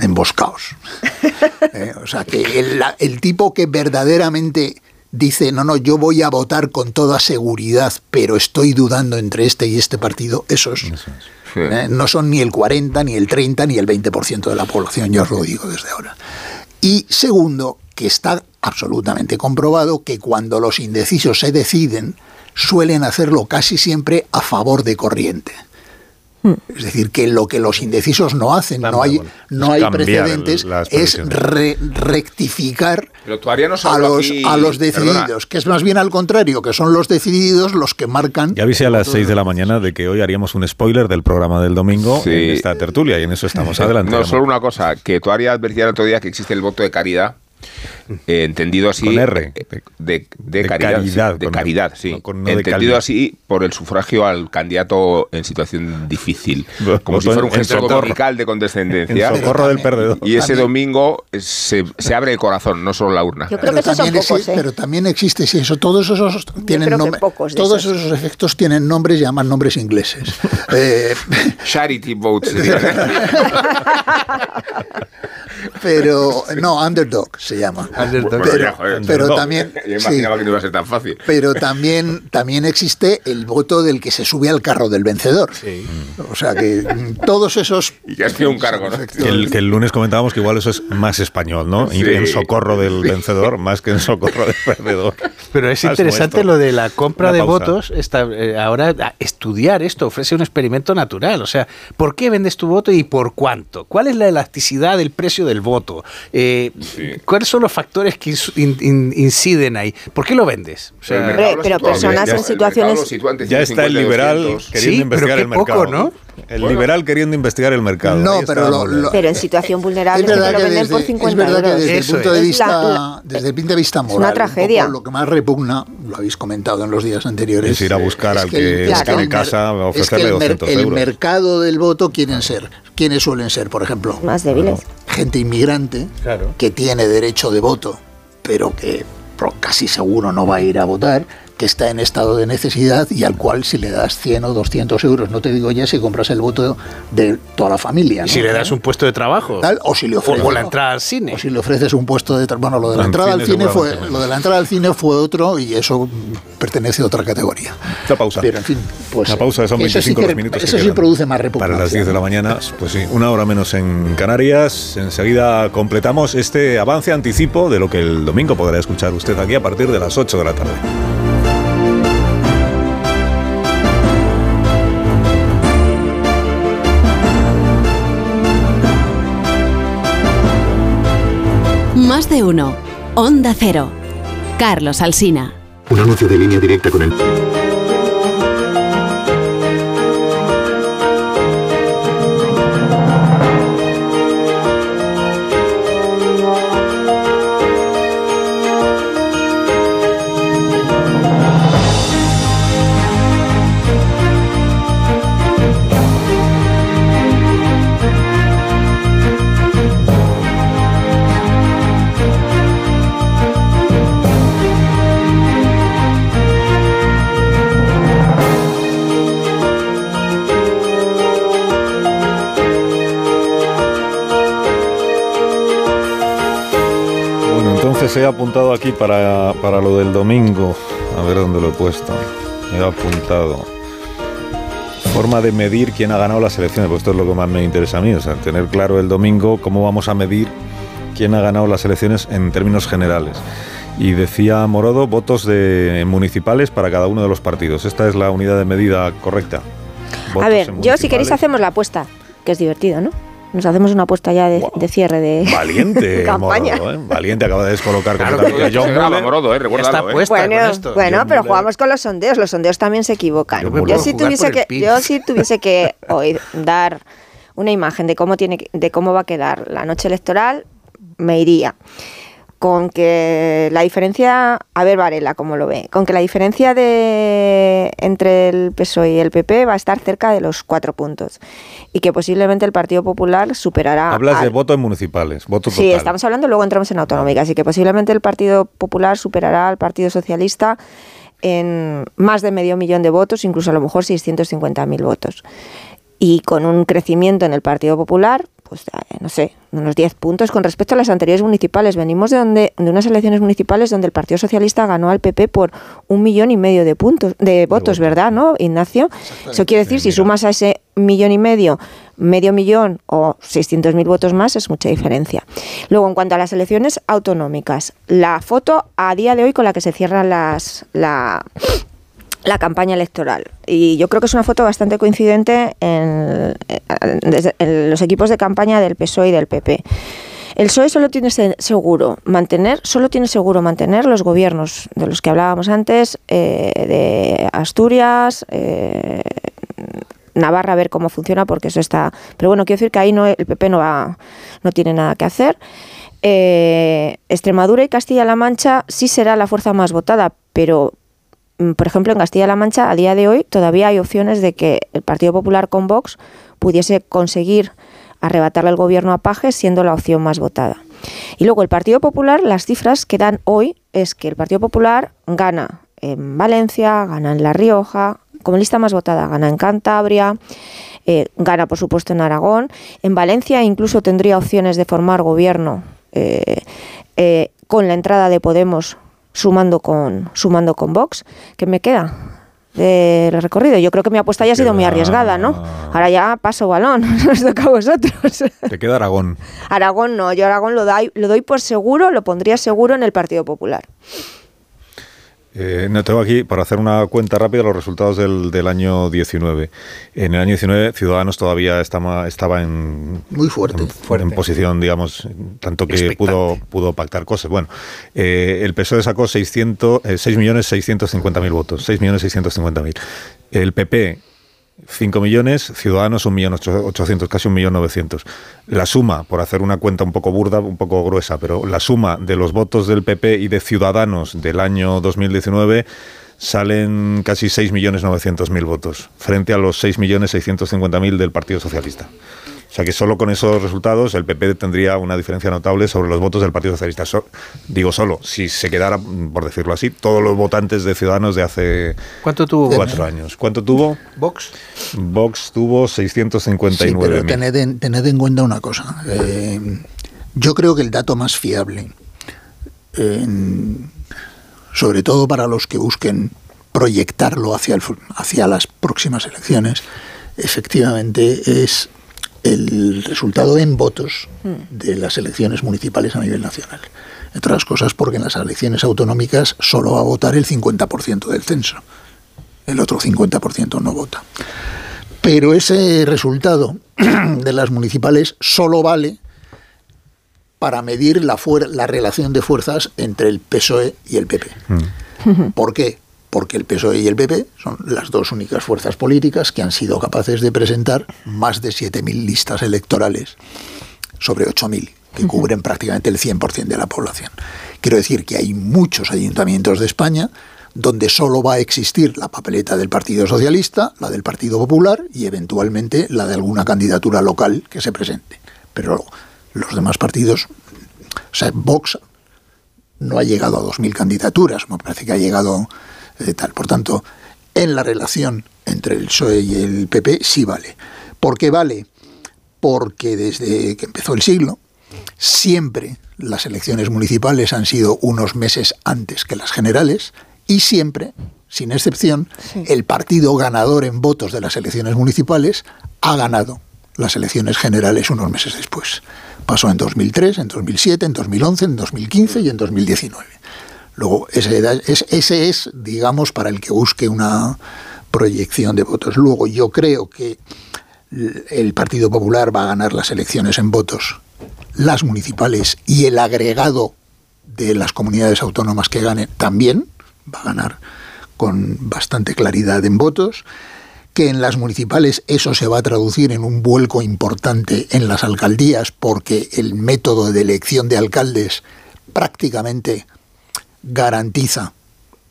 [0.00, 0.62] emboscados.
[1.74, 4.80] Eh, o sea, que el, el tipo que verdaderamente
[5.12, 9.66] dice, no, no, yo voy a votar con toda seguridad, pero estoy dudando entre este
[9.66, 10.84] y este partido, esos
[11.54, 15.12] eh, no son ni el 40, ni el 30, ni el 20% de la población,
[15.12, 16.16] yo os lo digo desde ahora.
[16.80, 22.16] Y segundo, que está absolutamente comprobado que cuando los indecisos se deciden,
[22.54, 25.52] suelen hacerlo casi siempre a favor de corriente.
[26.74, 29.20] Es decir, que lo que los indecisos no hacen, no hay,
[29.50, 33.34] no hay precedentes, el- es re- rectificar no
[33.84, 35.12] a los, aquí- a los perdona.
[35.20, 38.54] decididos, que es más bien al contrario, que son los decididos los que marcan.
[38.54, 41.22] Ya avisé a las 6 de la mañana de que hoy haríamos un spoiler del
[41.22, 42.30] programa del domingo Sí.
[42.30, 44.10] en esta tertulia y en eso estamos adelante.
[44.10, 46.90] No, solo una cosa, que todavía advertía el otro día que existe el voto de
[46.90, 47.36] caridad,
[48.26, 49.06] eh, entendido así.
[49.06, 49.52] Con R.
[49.54, 49.64] eh,
[49.98, 50.92] De, de De caridad.
[50.92, 52.12] caridad, sí, de caridad, sí.
[52.12, 56.66] no con- no de entendido así por el sufragio al candidato en situación difícil.
[57.04, 57.96] Como voto si fuera un gesto socorro.
[57.96, 59.28] dominical de condescendencia.
[59.28, 60.18] En socorro del perdedor.
[60.22, 63.48] Y ese domingo se, se abre el corazón, no solo la urna.
[63.50, 64.52] Yo creo que esos son también pocos, exi- ¿eh?
[64.56, 65.76] pero también existe sí, eso.
[65.76, 67.98] Todos esos tienen creo que nombre- pocos de todos esos.
[67.98, 70.34] esos efectos tienen nombres y llaman nombres ingleses.
[70.72, 71.14] Eh,
[71.64, 72.54] Charity votes.
[75.82, 77.88] pero no, underdog se llama.
[77.98, 78.42] Underdog.
[78.42, 79.34] Pero, ya, joder, pero no.
[79.34, 81.18] también, Yo sí, imaginaba que no iba a ser tan fácil.
[81.26, 85.50] pero también, también existe el voto del que se sube al carro del vencedor.
[86.30, 88.96] O sea que mm, todos esos Y que has tenido un cargo, ¿no?
[89.06, 91.92] Que el, que el lunes comentábamos que igual eso es más español, ¿no?
[91.92, 92.14] Ir Sí.
[92.14, 95.14] en socorro del vencedor más que en socorro del perdedor.
[95.52, 96.52] Pero es Más interesante nuestro.
[96.54, 97.52] lo de la compra Una de pausa.
[97.66, 97.92] votos.
[97.94, 101.42] Está, eh, ahora estudiar esto ofrece un experimento natural.
[101.42, 103.84] O sea, ¿por qué vendes tu voto y por cuánto?
[103.84, 106.04] ¿Cuál es la elasticidad del precio del voto?
[106.32, 106.70] Eh,
[107.40, 109.94] ¿Cuáles son los factores que in- in- inciden ahí?
[110.12, 110.92] ¿Por qué lo vendes?
[111.00, 113.08] O sea, el pero personas ya- en el situaciones-
[113.48, 114.70] Ya está el 150 y liberal 200.
[114.70, 115.86] queriendo Sí, investigar pero el poco, mercado.
[115.86, 116.12] ¿no?
[116.48, 116.74] El Bueno.
[116.74, 118.16] liberal queriendo investigar el mercado.
[118.16, 121.00] No, pero lo- lo- en situación vulnerable Es es que verdad lo que desde, por
[121.00, 121.80] es 50 verdad que euros.
[121.80, 122.44] desde el Eso punto de es.
[122.46, 124.88] vista, Es la- desde el punto de vista moral, una un poco tragedia.
[124.88, 128.36] lo que más repugna, lo habéis comentado en los días anteriores, Es ir a buscar
[128.36, 130.78] al el- que es tiene el mer- casa, es ofrecerle que el, mer- 200 el
[130.80, 130.94] euros.
[130.94, 132.70] mercado del voto, ¿quiénes ser?
[132.94, 134.18] ¿Quiénes suelen ser, por ejemplo?
[134.22, 134.80] Más débiles.
[135.10, 136.54] Gente inmigrante Claro.
[136.56, 137.98] que tiene derecho de voto,
[138.42, 139.04] pero que
[139.58, 141.24] casi seguro no va a ir a votar,
[141.60, 145.04] que está en estado de necesidad y al cual si le das 100 o 200
[145.04, 146.78] euros, no te digo ya si compras el voto
[147.10, 148.22] de toda la familia.
[148.22, 148.32] y ¿no?
[148.32, 149.60] si le das un puesto de trabajo.
[149.60, 151.34] Tal, o si le ofreces o la entrada al cine.
[151.34, 153.44] o si le ofreces un puesto de tra- bueno lo de la En entrada al
[153.44, 156.08] cine fue lo de la entrada al cine fue otro y eso
[156.58, 157.74] pertenece a otra categoría
[158.08, 158.40] La pausa.
[158.40, 158.78] pero en fin
[159.12, 160.58] pues La pausa son eso 25 sí que- los minutos.
[160.60, 160.94] que eso sí quedan.
[160.94, 164.14] produce más repugnancia Para las 10 de la mañana, pues sí, una hora menos en
[164.16, 164.96] Canarias.
[164.96, 169.62] Enseguida completamos este avance anticipo de lo que el domingo podrá escuchar usted aquí a
[169.62, 170.70] partir de las 8 de la tarde.
[182.30, 182.74] De uno.
[183.16, 183.90] Onda Cero.
[184.58, 185.52] Carlos Alsina.
[185.90, 187.12] Un anuncio de línea directa con el...
[228.16, 230.74] He apuntado aquí para, para lo del domingo.
[231.16, 232.12] A ver dónde lo he puesto.
[232.74, 233.64] He apuntado.
[235.14, 237.62] Forma de medir quién ha ganado las elecciones, pues esto es lo que más me
[237.62, 240.48] interesa a mí, o sea, tener claro el domingo cómo vamos a medir
[241.16, 243.36] quién ha ganado las elecciones en términos generales.
[243.98, 247.84] Y decía Morodo, votos de municipales para cada uno de los partidos.
[247.84, 249.62] Esta es la unidad de medida correcta.
[250.40, 252.06] A ver, yo si queréis hacemos la apuesta,
[252.44, 253.10] que es divertido, ¿no?
[253.52, 256.76] Nos hacemos una apuesta ya de, de cierre de Valiente, campaña.
[256.76, 256.98] Morodo, ¿eh?
[257.08, 259.22] Valiente acaba de descolocar Claro, completamente John.
[259.24, 260.12] Morodo, eh, recuérdalo, eh.
[260.12, 261.42] Bueno, bueno, John pero Mueller.
[261.46, 262.38] jugamos con los sondeos.
[262.38, 263.62] Los sondeos también se equivocan.
[263.62, 264.82] Yo Yo, si tuviese que, pin.
[264.82, 267.00] yo si tuviese que hoy dar
[267.56, 270.64] una imagen de cómo tiene, que- de cómo va a quedar la noche electoral,
[271.18, 271.74] me iría
[272.60, 277.90] con que la diferencia, a ver Varela cómo lo ve, con que la diferencia de
[277.96, 281.40] entre el PSOE y el PP va a estar cerca de los cuatro puntos
[281.94, 284.12] y que posiblemente el Partido Popular superará.
[284.12, 287.54] Hablas de al- voto en municipales, voto Sí, estamos hablando, luego entramos en autonómicas, así
[287.54, 290.76] que posiblemente el Partido Popular superará al Partido Socialista
[291.40, 295.42] en más de medio millón de votos, incluso a lo mejor 650.000 votos.
[296.18, 298.84] Y con un crecimiento en el Partido Popular, pues
[299.18, 301.96] no sé, unos 10 puntos con respecto a las anteriores municipales.
[301.96, 305.72] Venimos de, donde, de unas elecciones municipales donde el Partido Socialista ganó al PP por
[306.06, 309.10] un millón y medio de puntos, de votos, ¿verdad, no, Ignacio?
[309.50, 311.80] Eso quiere decir, si sumas a ese millón y medio,
[312.16, 315.44] medio millón o 600.000 votos más, es mucha diferencia.
[315.88, 319.72] Luego, en cuanto a las elecciones autonómicas, la foto a día de hoy con la
[319.72, 321.44] que se cierran las, la,
[322.44, 323.44] la campaña electoral.
[323.66, 326.54] Y yo creo que es una foto bastante coincidente en,
[327.58, 329.82] en los equipos de campaña del PSOE y del PP.
[330.56, 335.22] El PSOE solo tiene se- seguro mantener, solo tiene seguro mantener los gobiernos de los
[335.22, 339.22] que hablábamos antes, eh, de Asturias, eh,
[340.34, 342.12] Navarra a ver cómo funciona porque eso está.
[342.36, 344.16] Pero bueno, quiero decir que ahí no el PP no va,
[344.62, 345.58] no tiene nada que hacer.
[346.22, 350.92] Eh, Extremadura y Castilla-La Mancha sí será la fuerza más votada, pero
[351.76, 355.02] por ejemplo en Castilla-La Mancha a día de hoy todavía hay opciones de que el
[355.02, 356.18] Partido Popular con Vox
[356.58, 357.72] pudiese conseguir
[358.20, 360.76] arrebatarle el gobierno a Paje siendo la opción más votada.
[361.38, 365.12] Y luego el Partido Popular, las cifras que dan hoy es que el Partido Popular
[365.26, 369.26] gana en Valencia, gana en La Rioja, como lista más votada.
[369.26, 370.36] Gana en Cantabria,
[371.06, 372.68] eh, gana por supuesto en Aragón.
[373.02, 375.82] En Valencia incluso tendría opciones de formar gobierno
[376.12, 376.62] eh,
[377.16, 378.96] eh, con la entrada de Podemos
[379.32, 381.24] sumando con, sumando con Vox.
[381.56, 382.30] ¿Qué me queda?
[382.74, 383.78] del recorrido.
[383.78, 385.62] Yo creo que mi apuesta ya ha sido muy arriesgada, ¿no?
[385.92, 388.44] Ahora ya paso balón, nos toca a vosotros.
[388.68, 389.36] Te queda Aragón.
[389.68, 393.12] Aragón no, yo Aragón lo doy, lo doy por seguro, lo pondría seguro en el
[393.12, 393.84] Partido Popular.
[395.52, 399.70] Eh, no tengo aquí para hacer una cuenta rápida los resultados del, del, año 19.
[400.14, 404.22] En el año 19 Ciudadanos todavía estaba, estaba en muy fuerte, en, fuerte.
[404.22, 405.26] en posición, digamos,
[405.58, 407.50] tanto que pudo, pudo pactar cosas.
[407.50, 407.68] Bueno,
[408.14, 412.96] eh, el PSOE sacó 600, eh, 6.650.000 votos, 6.650.000.
[413.50, 414.18] El PP
[414.86, 418.22] 5 millones, Ciudadanos 1.800.000, casi 1.900.000.
[418.66, 422.16] La suma, por hacer una cuenta un poco burda, un poco gruesa, pero la suma
[422.16, 425.86] de los votos del PP y de Ciudadanos del año 2019
[426.38, 432.08] salen casi 6.900.000 votos, frente a los 6.650.000 del Partido Socialista.
[432.70, 436.20] O sea que solo con esos resultados el PP tendría una diferencia notable sobre los
[436.20, 437.04] votos del Partido Socialista.
[437.04, 437.26] So,
[437.66, 441.96] digo solo, si se quedara, por decirlo así, todos los votantes de Ciudadanos de hace
[442.22, 443.36] ¿Cuánto tuvo cuatro años.
[443.36, 443.98] ¿Cuánto tuvo?
[444.16, 444.52] Vox.
[444.96, 446.92] Vox tuvo 659.
[446.92, 449.02] Sí, pero tened en, tened en cuenta una cosa.
[449.08, 449.80] Eh,
[450.36, 451.90] yo creo que el dato más fiable,
[452.96, 453.26] eh,
[454.72, 456.30] sobre todo para los que busquen
[456.70, 457.82] proyectarlo hacia, el,
[458.14, 459.82] hacia las próximas elecciones,
[460.36, 461.88] efectivamente es
[462.42, 464.28] el resultado en votos
[464.70, 466.80] de las elecciones municipales a nivel nacional.
[467.34, 471.42] Entre otras cosas porque en las elecciones autonómicas solo va a votar el 50% del
[471.42, 471.76] censo.
[472.66, 474.22] El otro 50% no vota.
[475.20, 479.18] Pero ese resultado de las municipales solo vale
[480.58, 481.38] para medir la,
[481.70, 484.50] la relación de fuerzas entre el PSOE y el PP.
[484.68, 485.50] Mm.
[485.52, 485.98] ¿Por qué?
[486.30, 489.98] Porque el PSOE y el PP son las dos únicas fuerzas políticas que han sido
[489.98, 493.36] capaces de presentar más de 7.000 listas electorales
[494.20, 497.30] sobre 8.000, que cubren prácticamente el 100% de la población.
[497.80, 500.30] Quiero decir que hay muchos ayuntamientos de España
[500.74, 505.26] donde solo va a existir la papeleta del Partido Socialista, la del Partido Popular y
[505.26, 508.40] eventualmente la de alguna candidatura local que se presente.
[508.72, 509.04] Pero
[509.52, 511.98] los demás partidos, o sea, Vox
[513.00, 515.68] no ha llegado a 2.000 candidaturas, me parece que ha llegado
[516.34, 516.52] tal.
[516.52, 517.04] Por tanto,
[517.54, 520.76] en la relación entre el PSOE y el PP sí vale.
[521.18, 521.86] ¿Por qué vale?
[522.60, 524.58] Porque desde que empezó el siglo,
[525.18, 530.12] siempre las elecciones municipales han sido unos meses antes que las generales
[530.46, 531.14] y siempre,
[531.48, 532.64] sin excepción, sí.
[532.68, 535.64] el partido ganador en votos de las elecciones municipales
[536.00, 536.60] ha ganado
[536.96, 539.02] las elecciones generales unos meses después.
[539.46, 543.26] Pasó en 2003, en 2007, en 2011, en 2015 y en 2019.
[544.00, 547.58] Luego, ese, es, ese es, digamos, para el que busque una
[548.10, 549.18] proyección de votos.
[549.18, 550.38] Luego, yo creo que
[551.50, 554.18] el Partido Popular va a ganar las elecciones en votos,
[554.74, 556.94] las municipales y el agregado
[557.44, 559.86] de las comunidades autónomas que gane también
[560.34, 560.78] va a ganar
[561.36, 563.44] con bastante claridad en votos,
[564.14, 568.24] que en las municipales eso se va a traducir en un vuelco importante en las
[568.24, 571.62] alcaldías porque el método de elección de alcaldes
[572.14, 573.06] prácticamente
[573.82, 574.72] garantiza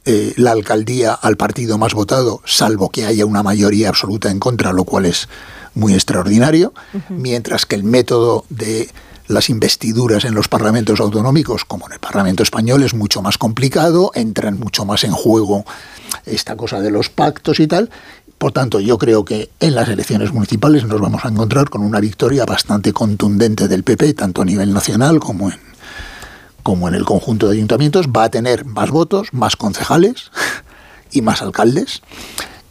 [0.06, 4.74] eh, la alcaldía al partido más votado, salvo que haya una mayoría absoluta en contra,
[4.74, 5.28] lo cual es
[5.76, 7.04] muy extraordinario, uh -huh.
[7.10, 8.90] mientras que el método de
[9.28, 14.12] las investiduras en los parlamentos autonómicos, como en el Parlamento español, es mucho más complicado,
[14.16, 15.66] entran mucho más en juego
[16.26, 17.92] esta cosa de los pactos y tal.
[18.40, 22.00] Por tanto, yo creo que en las elecciones municipales nos vamos a encontrar con una
[22.00, 25.60] victoria bastante contundente del PP, tanto a nivel nacional como en,
[26.64, 30.32] como en el conjunto de ayuntamientos, va a tener más votos, más concejales
[31.12, 32.02] y más alcaldes.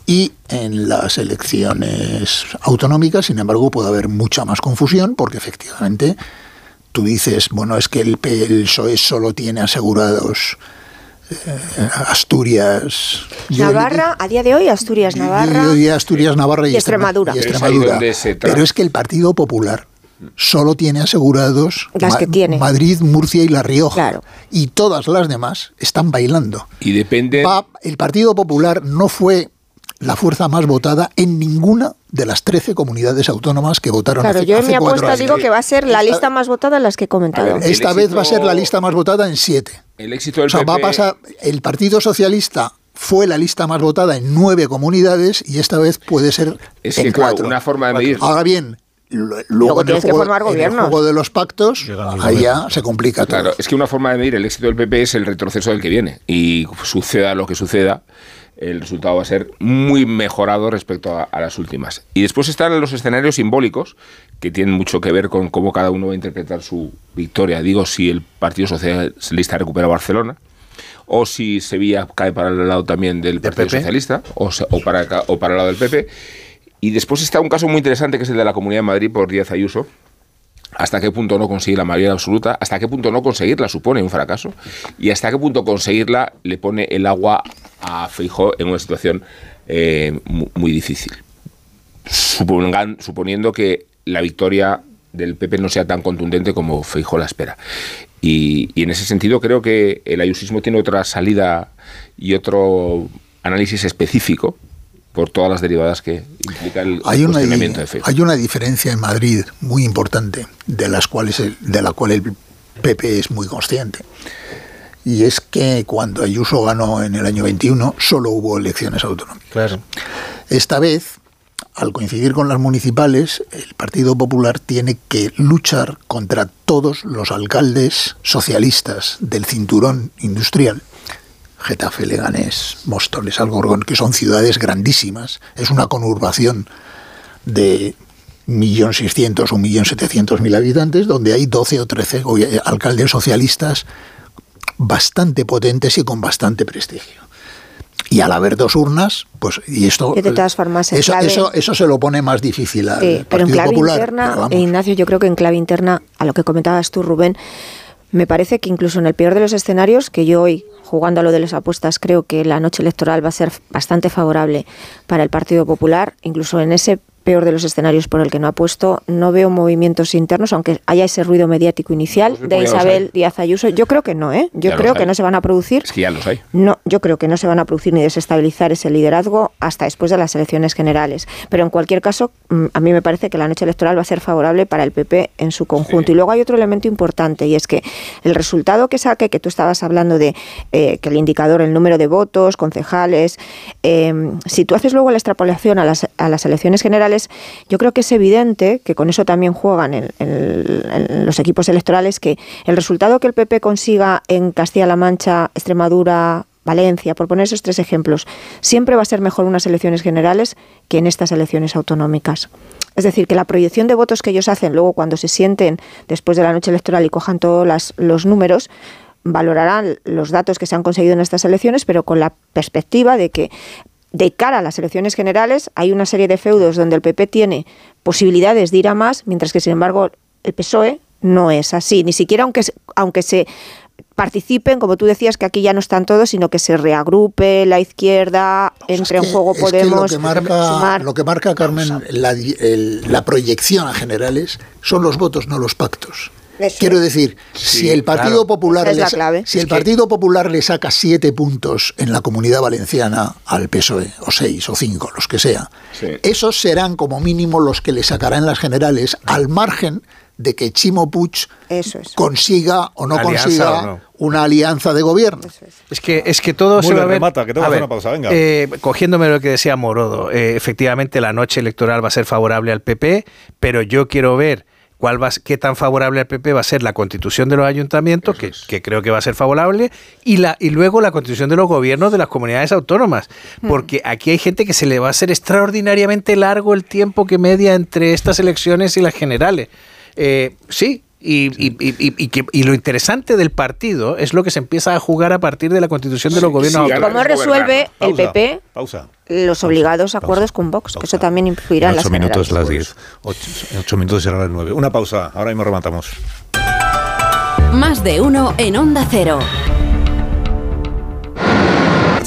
[0.06, 6.16] Y en las elecciones autonómicas, sin embargo, puede haber mucha más confusión porque efectivamente
[6.92, 10.56] tú dices, bueno, es que el, el PSOE solo tiene asegurados
[11.30, 13.26] eh, Asturias.
[13.50, 15.64] Navarra, a día de hoy Asturias, Navarra.
[15.64, 17.34] Yo diría Asturias, Navarra y, y Extremadura.
[17.36, 17.98] Y Extremadura.
[18.40, 19.86] Pero es que el Partido Popular
[20.36, 22.58] solo tiene asegurados las que Ma tiene.
[22.58, 23.94] Madrid, Murcia y La Rioja.
[23.94, 24.24] Claro.
[24.50, 26.66] Y todas las demás están bailando.
[26.80, 27.44] Y depende.
[27.82, 29.50] El Partido Popular no fue
[30.00, 34.46] la fuerza más votada en ninguna de las 13 comunidades autónomas que votaron claro, hace,
[34.46, 36.84] yo en hace mi apuesta digo que va a ser la lista más votada en
[36.84, 37.54] las que he comentado.
[37.54, 39.72] Ver, Esta vez va a ser la lista más votada en 7.
[39.98, 40.70] El éxito del o sea, PP...
[40.70, 41.16] va a pasar.
[41.42, 46.32] El Partido Socialista fue la lista más votada en nueve comunidades y esta vez puede
[46.32, 47.46] ser es en que, claro, cuatro.
[47.46, 48.18] una forma de medir.
[48.20, 48.76] Ahora bien,
[49.10, 51.86] luego, luego en, el juego, juego, en el juego, de los pactos,
[52.20, 55.02] ahí ya se complica claro, es que una forma de medir el éxito del PP
[55.02, 56.20] es el retroceso del que viene.
[56.26, 58.02] Y suceda lo que suceda,
[58.56, 62.04] el resultado va a ser muy mejorado respecto a, a, las últimas.
[62.14, 63.96] Y después están los escenarios simbólicos,
[64.40, 67.62] que tienen mucho que ver con cómo cada uno va a interpretar su victoria.
[67.62, 70.36] Digo, si el Partido Socialista recupera Barcelona,
[71.08, 75.38] o si Sevilla cae para el lado también del Partido Socialista, o, o, para, o
[75.38, 76.08] para el lado del PP.
[76.80, 79.10] Y después está un caso muy interesante, que es el de la Comunidad de Madrid
[79.10, 79.86] por Díaz Ayuso,
[80.72, 84.10] hasta qué punto no conseguir la mayoría absoluta, hasta qué punto no conseguirla supone un
[84.10, 84.52] fracaso
[84.98, 87.42] y hasta qué punto conseguirla le pone el agua
[87.80, 89.22] a Feijó en una situación
[89.66, 90.18] eh,
[90.54, 91.12] muy difícil.
[92.06, 94.80] Suponiendo que la victoria
[95.12, 97.56] del PP no sea tan contundente como Feijó la espera.
[98.20, 101.70] Y, y en ese sentido creo que el ayusismo tiene otra salida
[102.16, 103.08] y otro
[103.42, 104.56] análisis específico
[105.12, 108.00] por todas las derivadas que implica el hay una, de fe.
[108.04, 112.22] Hay una diferencia en Madrid muy importante, de, las cuales el, de la cual el
[112.82, 114.04] PP es muy consciente.
[115.04, 119.50] Y es que cuando Ayuso ganó en el año 21, solo hubo elecciones autonómicas.
[119.50, 119.80] Claro.
[120.50, 121.18] Esta vez,
[121.74, 128.16] al coincidir con las municipales, el Partido Popular tiene que luchar contra todos los alcaldes
[128.22, 130.82] socialistas del cinturón industrial
[131.58, 135.40] Getafe, Leganés, Móstoles, Algorgón, que son ciudades grandísimas.
[135.56, 136.68] Es una conurbación
[137.44, 137.94] de
[138.46, 142.22] 1.600.000 o 1.700.000 habitantes, donde hay 12 o 13
[142.64, 143.86] alcaldes socialistas
[144.78, 147.28] bastante potentes y con bastante prestigio.
[148.10, 151.52] Y al haber dos urnas, pues y esto que de todas formas eso, clave, eso,
[151.52, 154.00] eso se lo pone más difícil al sí, Partido pero en clave Popular.
[154.00, 154.48] interna.
[154.50, 157.36] Ignacio, yo creo que en clave interna, a lo que comentabas tú, Rubén,
[158.10, 161.22] me parece que incluso en el peor de los escenarios, que yo hoy, jugando a
[161.22, 164.66] lo de las apuestas, creo que la noche electoral va a ser bastante favorable
[165.06, 166.98] para el Partido Popular, incluso en ese
[167.28, 170.80] peor de los escenarios por el que no ha puesto, no veo movimientos internos, aunque
[170.86, 173.10] haya ese ruido mediático inicial Pues de Isabel.
[173.12, 173.68] Díaz Ayuso.
[173.68, 174.48] Yo creo que no, ¿eh?
[174.54, 175.82] Yo Ya creo que no se van a producir.
[175.84, 176.40] Es que ya los hay.
[176.54, 180.10] No, yo creo que no se van a producir ni desestabilizar ese liderazgo hasta después
[180.10, 181.28] de las elecciones generales.
[181.50, 184.06] Pero en cualquier caso, mm, a mí me parece que la noche electoral va a
[184.06, 186.12] ser favorable para el PP en su conjunto.
[186.12, 187.82] Y luego hay otro elemento importante y es que
[188.24, 190.34] el resultado que saque, que tú estabas hablando de
[190.72, 193.38] eh, que el indicador, el número de votos, concejales,
[193.82, 194.14] eh,
[194.46, 197.17] si tú haces luego la extrapolación a las, a las elecciones generales,
[197.68, 200.10] yo creo que es evidente que con eso también juegan
[201.24, 207.14] los equipos electorales que el resultado que el PP consiga en Castilla-La Mancha, Extremadura, Valencia,
[207.14, 208.26] por poner esos tres ejemplos,
[208.60, 210.56] siempre va a ser mejor unas elecciones generales
[210.88, 212.50] que en estas elecciones autonómicas.
[212.94, 215.78] Es decir, que la proyección de votos que ellos hacen luego cuando se sienten
[216.08, 218.68] después de la noche electoral y cojan todos los números,
[219.24, 223.30] valorarán los datos que se han conseguido en estas elecciones, pero con la perspectiva de
[223.30, 223.50] que
[224.18, 227.66] de cara a las elecciones generales hay una serie de feudos donde el PP tiene
[228.02, 230.10] posibilidades de ir a más, mientras que sin embargo
[230.42, 233.46] el PSOE no es así, ni siquiera aunque se- aunque se
[234.14, 237.78] participen, como tú decías, que aquí ya no están todos, sino que se reagrupe la
[237.78, 241.02] izquierda, entre en juego Es que Podemos, lo, que marca, sumar.
[241.02, 245.58] lo que marca, Carmen, la, di- el- la proyección a generales son los votos, no
[245.60, 246.32] los pactos.
[246.58, 247.02] Eso Quiero es.
[247.02, 248.46] decir, Sí, si el Partido claro.
[248.46, 252.60] Popular le si Es el que- Partido Popular le saca siete puntos en la Comunidad
[252.62, 256.06] Valenciana al PSOE o seis o cinco, los que sea, Sí.
[256.22, 260.02] esos serán como mínimo los que le sacarán las generales al margen
[260.36, 261.32] de que Chimo Puig
[261.68, 262.12] Eso es.
[262.14, 264.00] consiga o no Alianza consiga o no.
[264.18, 265.42] una alianza de gobierno.
[265.90, 267.14] Es que, es que todo se Müller, va a ver...
[267.16, 268.28] remata, que tengo A que hacer ver, una pausa, venga.
[268.32, 272.70] eh, cogiéndome lo que decía Morodo, eh, efectivamente la noche electoral va a ser favorable
[272.70, 273.24] al PP,
[273.58, 274.64] pero yo quiero ver
[274.98, 278.36] cuál va, qué tan favorable al PP va a ser la constitución de los ayuntamientos,
[278.36, 279.90] que, que creo que va a ser favorable,
[280.24, 283.30] y, la, y luego la constitución de los gobiernos de las comunidades autónomas,
[283.66, 287.38] porque aquí hay gente que se le va a hacer extraordinariamente largo el tiempo que
[287.38, 289.68] media entre estas elecciones y las generales.
[290.16, 291.02] Eh, sí.
[291.20, 294.60] Y, y- y- y- y que- y lo interesante del partido es lo que se
[294.60, 297.08] empieza a jugar a partir de la constitución de los gobiernos sí, autónomos.
[297.12, 299.08] ¿Cómo resuelve el Pausa, PP Pausa.
[299.28, 300.94] los obligados acuerdos con Vox?
[300.94, 302.94] Que eso también influirá en, las ocho minutos las 10.
[303.22, 303.40] Ocho,
[303.72, 304.70] en ocho minutos será las 9.
[304.72, 306.08] Una pausa, ahora mismo rematamos.
[307.72, 309.40] Más de uno en Onda Cero.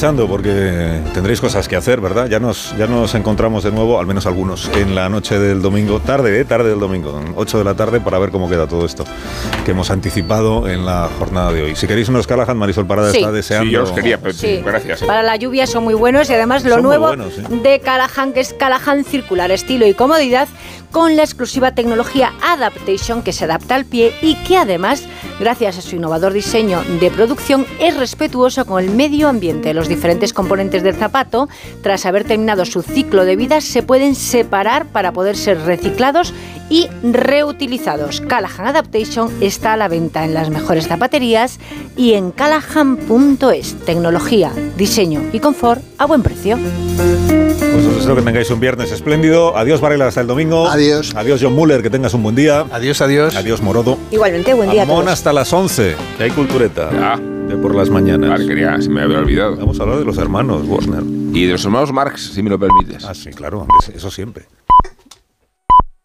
[0.02, 2.26] Marchando porque tendréis cosas que hacer, ¿verdad?
[2.28, 5.99] Ya nos, ya nos encontramos de nuevo, al menos algunos, en la noche del domingo,
[5.99, 6.44] tarde, ¿eh?
[6.44, 9.06] tarde del domingo, 8 de la tarde, para ver cómo queda todo esto
[9.64, 11.76] que hemos anticipado en la jornada de hoy.
[11.76, 13.18] Si queréis unos Callahan, Marisol Parada Sí.
[13.19, 13.68] está deseando.
[13.68, 14.64] Sí, yo los quería, pero Sí.
[14.65, 15.03] gracias.
[15.03, 15.06] ¿eh?
[15.06, 17.44] Para la lluvia son muy buenos y además lo Son nuevo buenos, sí.
[17.61, 20.48] de Callahan, que es Callahan circular, estilo y comodidad,
[20.91, 25.03] con la exclusiva tecnología Adaptation que se adapta al pie y que además,
[25.39, 29.73] gracias a su innovador diseño de producción, es respetuoso con el medio ambiente.
[29.73, 31.47] Los diferentes componentes del zapato,
[31.81, 36.34] tras haber terminado su ciclo de vida, se pueden separar para poder ser reciclados
[36.69, 38.22] y reutilizados.
[38.22, 41.59] Callahan Adaptation está a la venta en las mejores zapaterías
[41.97, 43.76] y en callahan.es.
[43.85, 46.57] Tecnología, diseño y confort a buen precio.
[46.57, 49.57] Pues os deseo que tengáis un viernes espléndido.
[49.57, 50.68] Adiós, Varela, hasta el domingo.
[50.68, 50.81] Adiós.
[50.82, 52.66] Adiós, John Muller, que tengas un buen día.
[52.72, 53.36] Adiós, adiós.
[53.36, 53.99] Adiós, Morodo.
[54.10, 56.90] Igualmente, buen día a Amón hasta las 11, que hay cultureta.
[57.48, 58.32] De por las mañanas.
[58.32, 59.58] Vale, quería, se me había olvidado.
[59.58, 61.03] Vamos a hablar de los hermanos Warner.
[61.38, 63.06] Y de los hermanos Marx, si me lo permites.
[63.06, 64.45] Ah, sí, claro, eso siempre.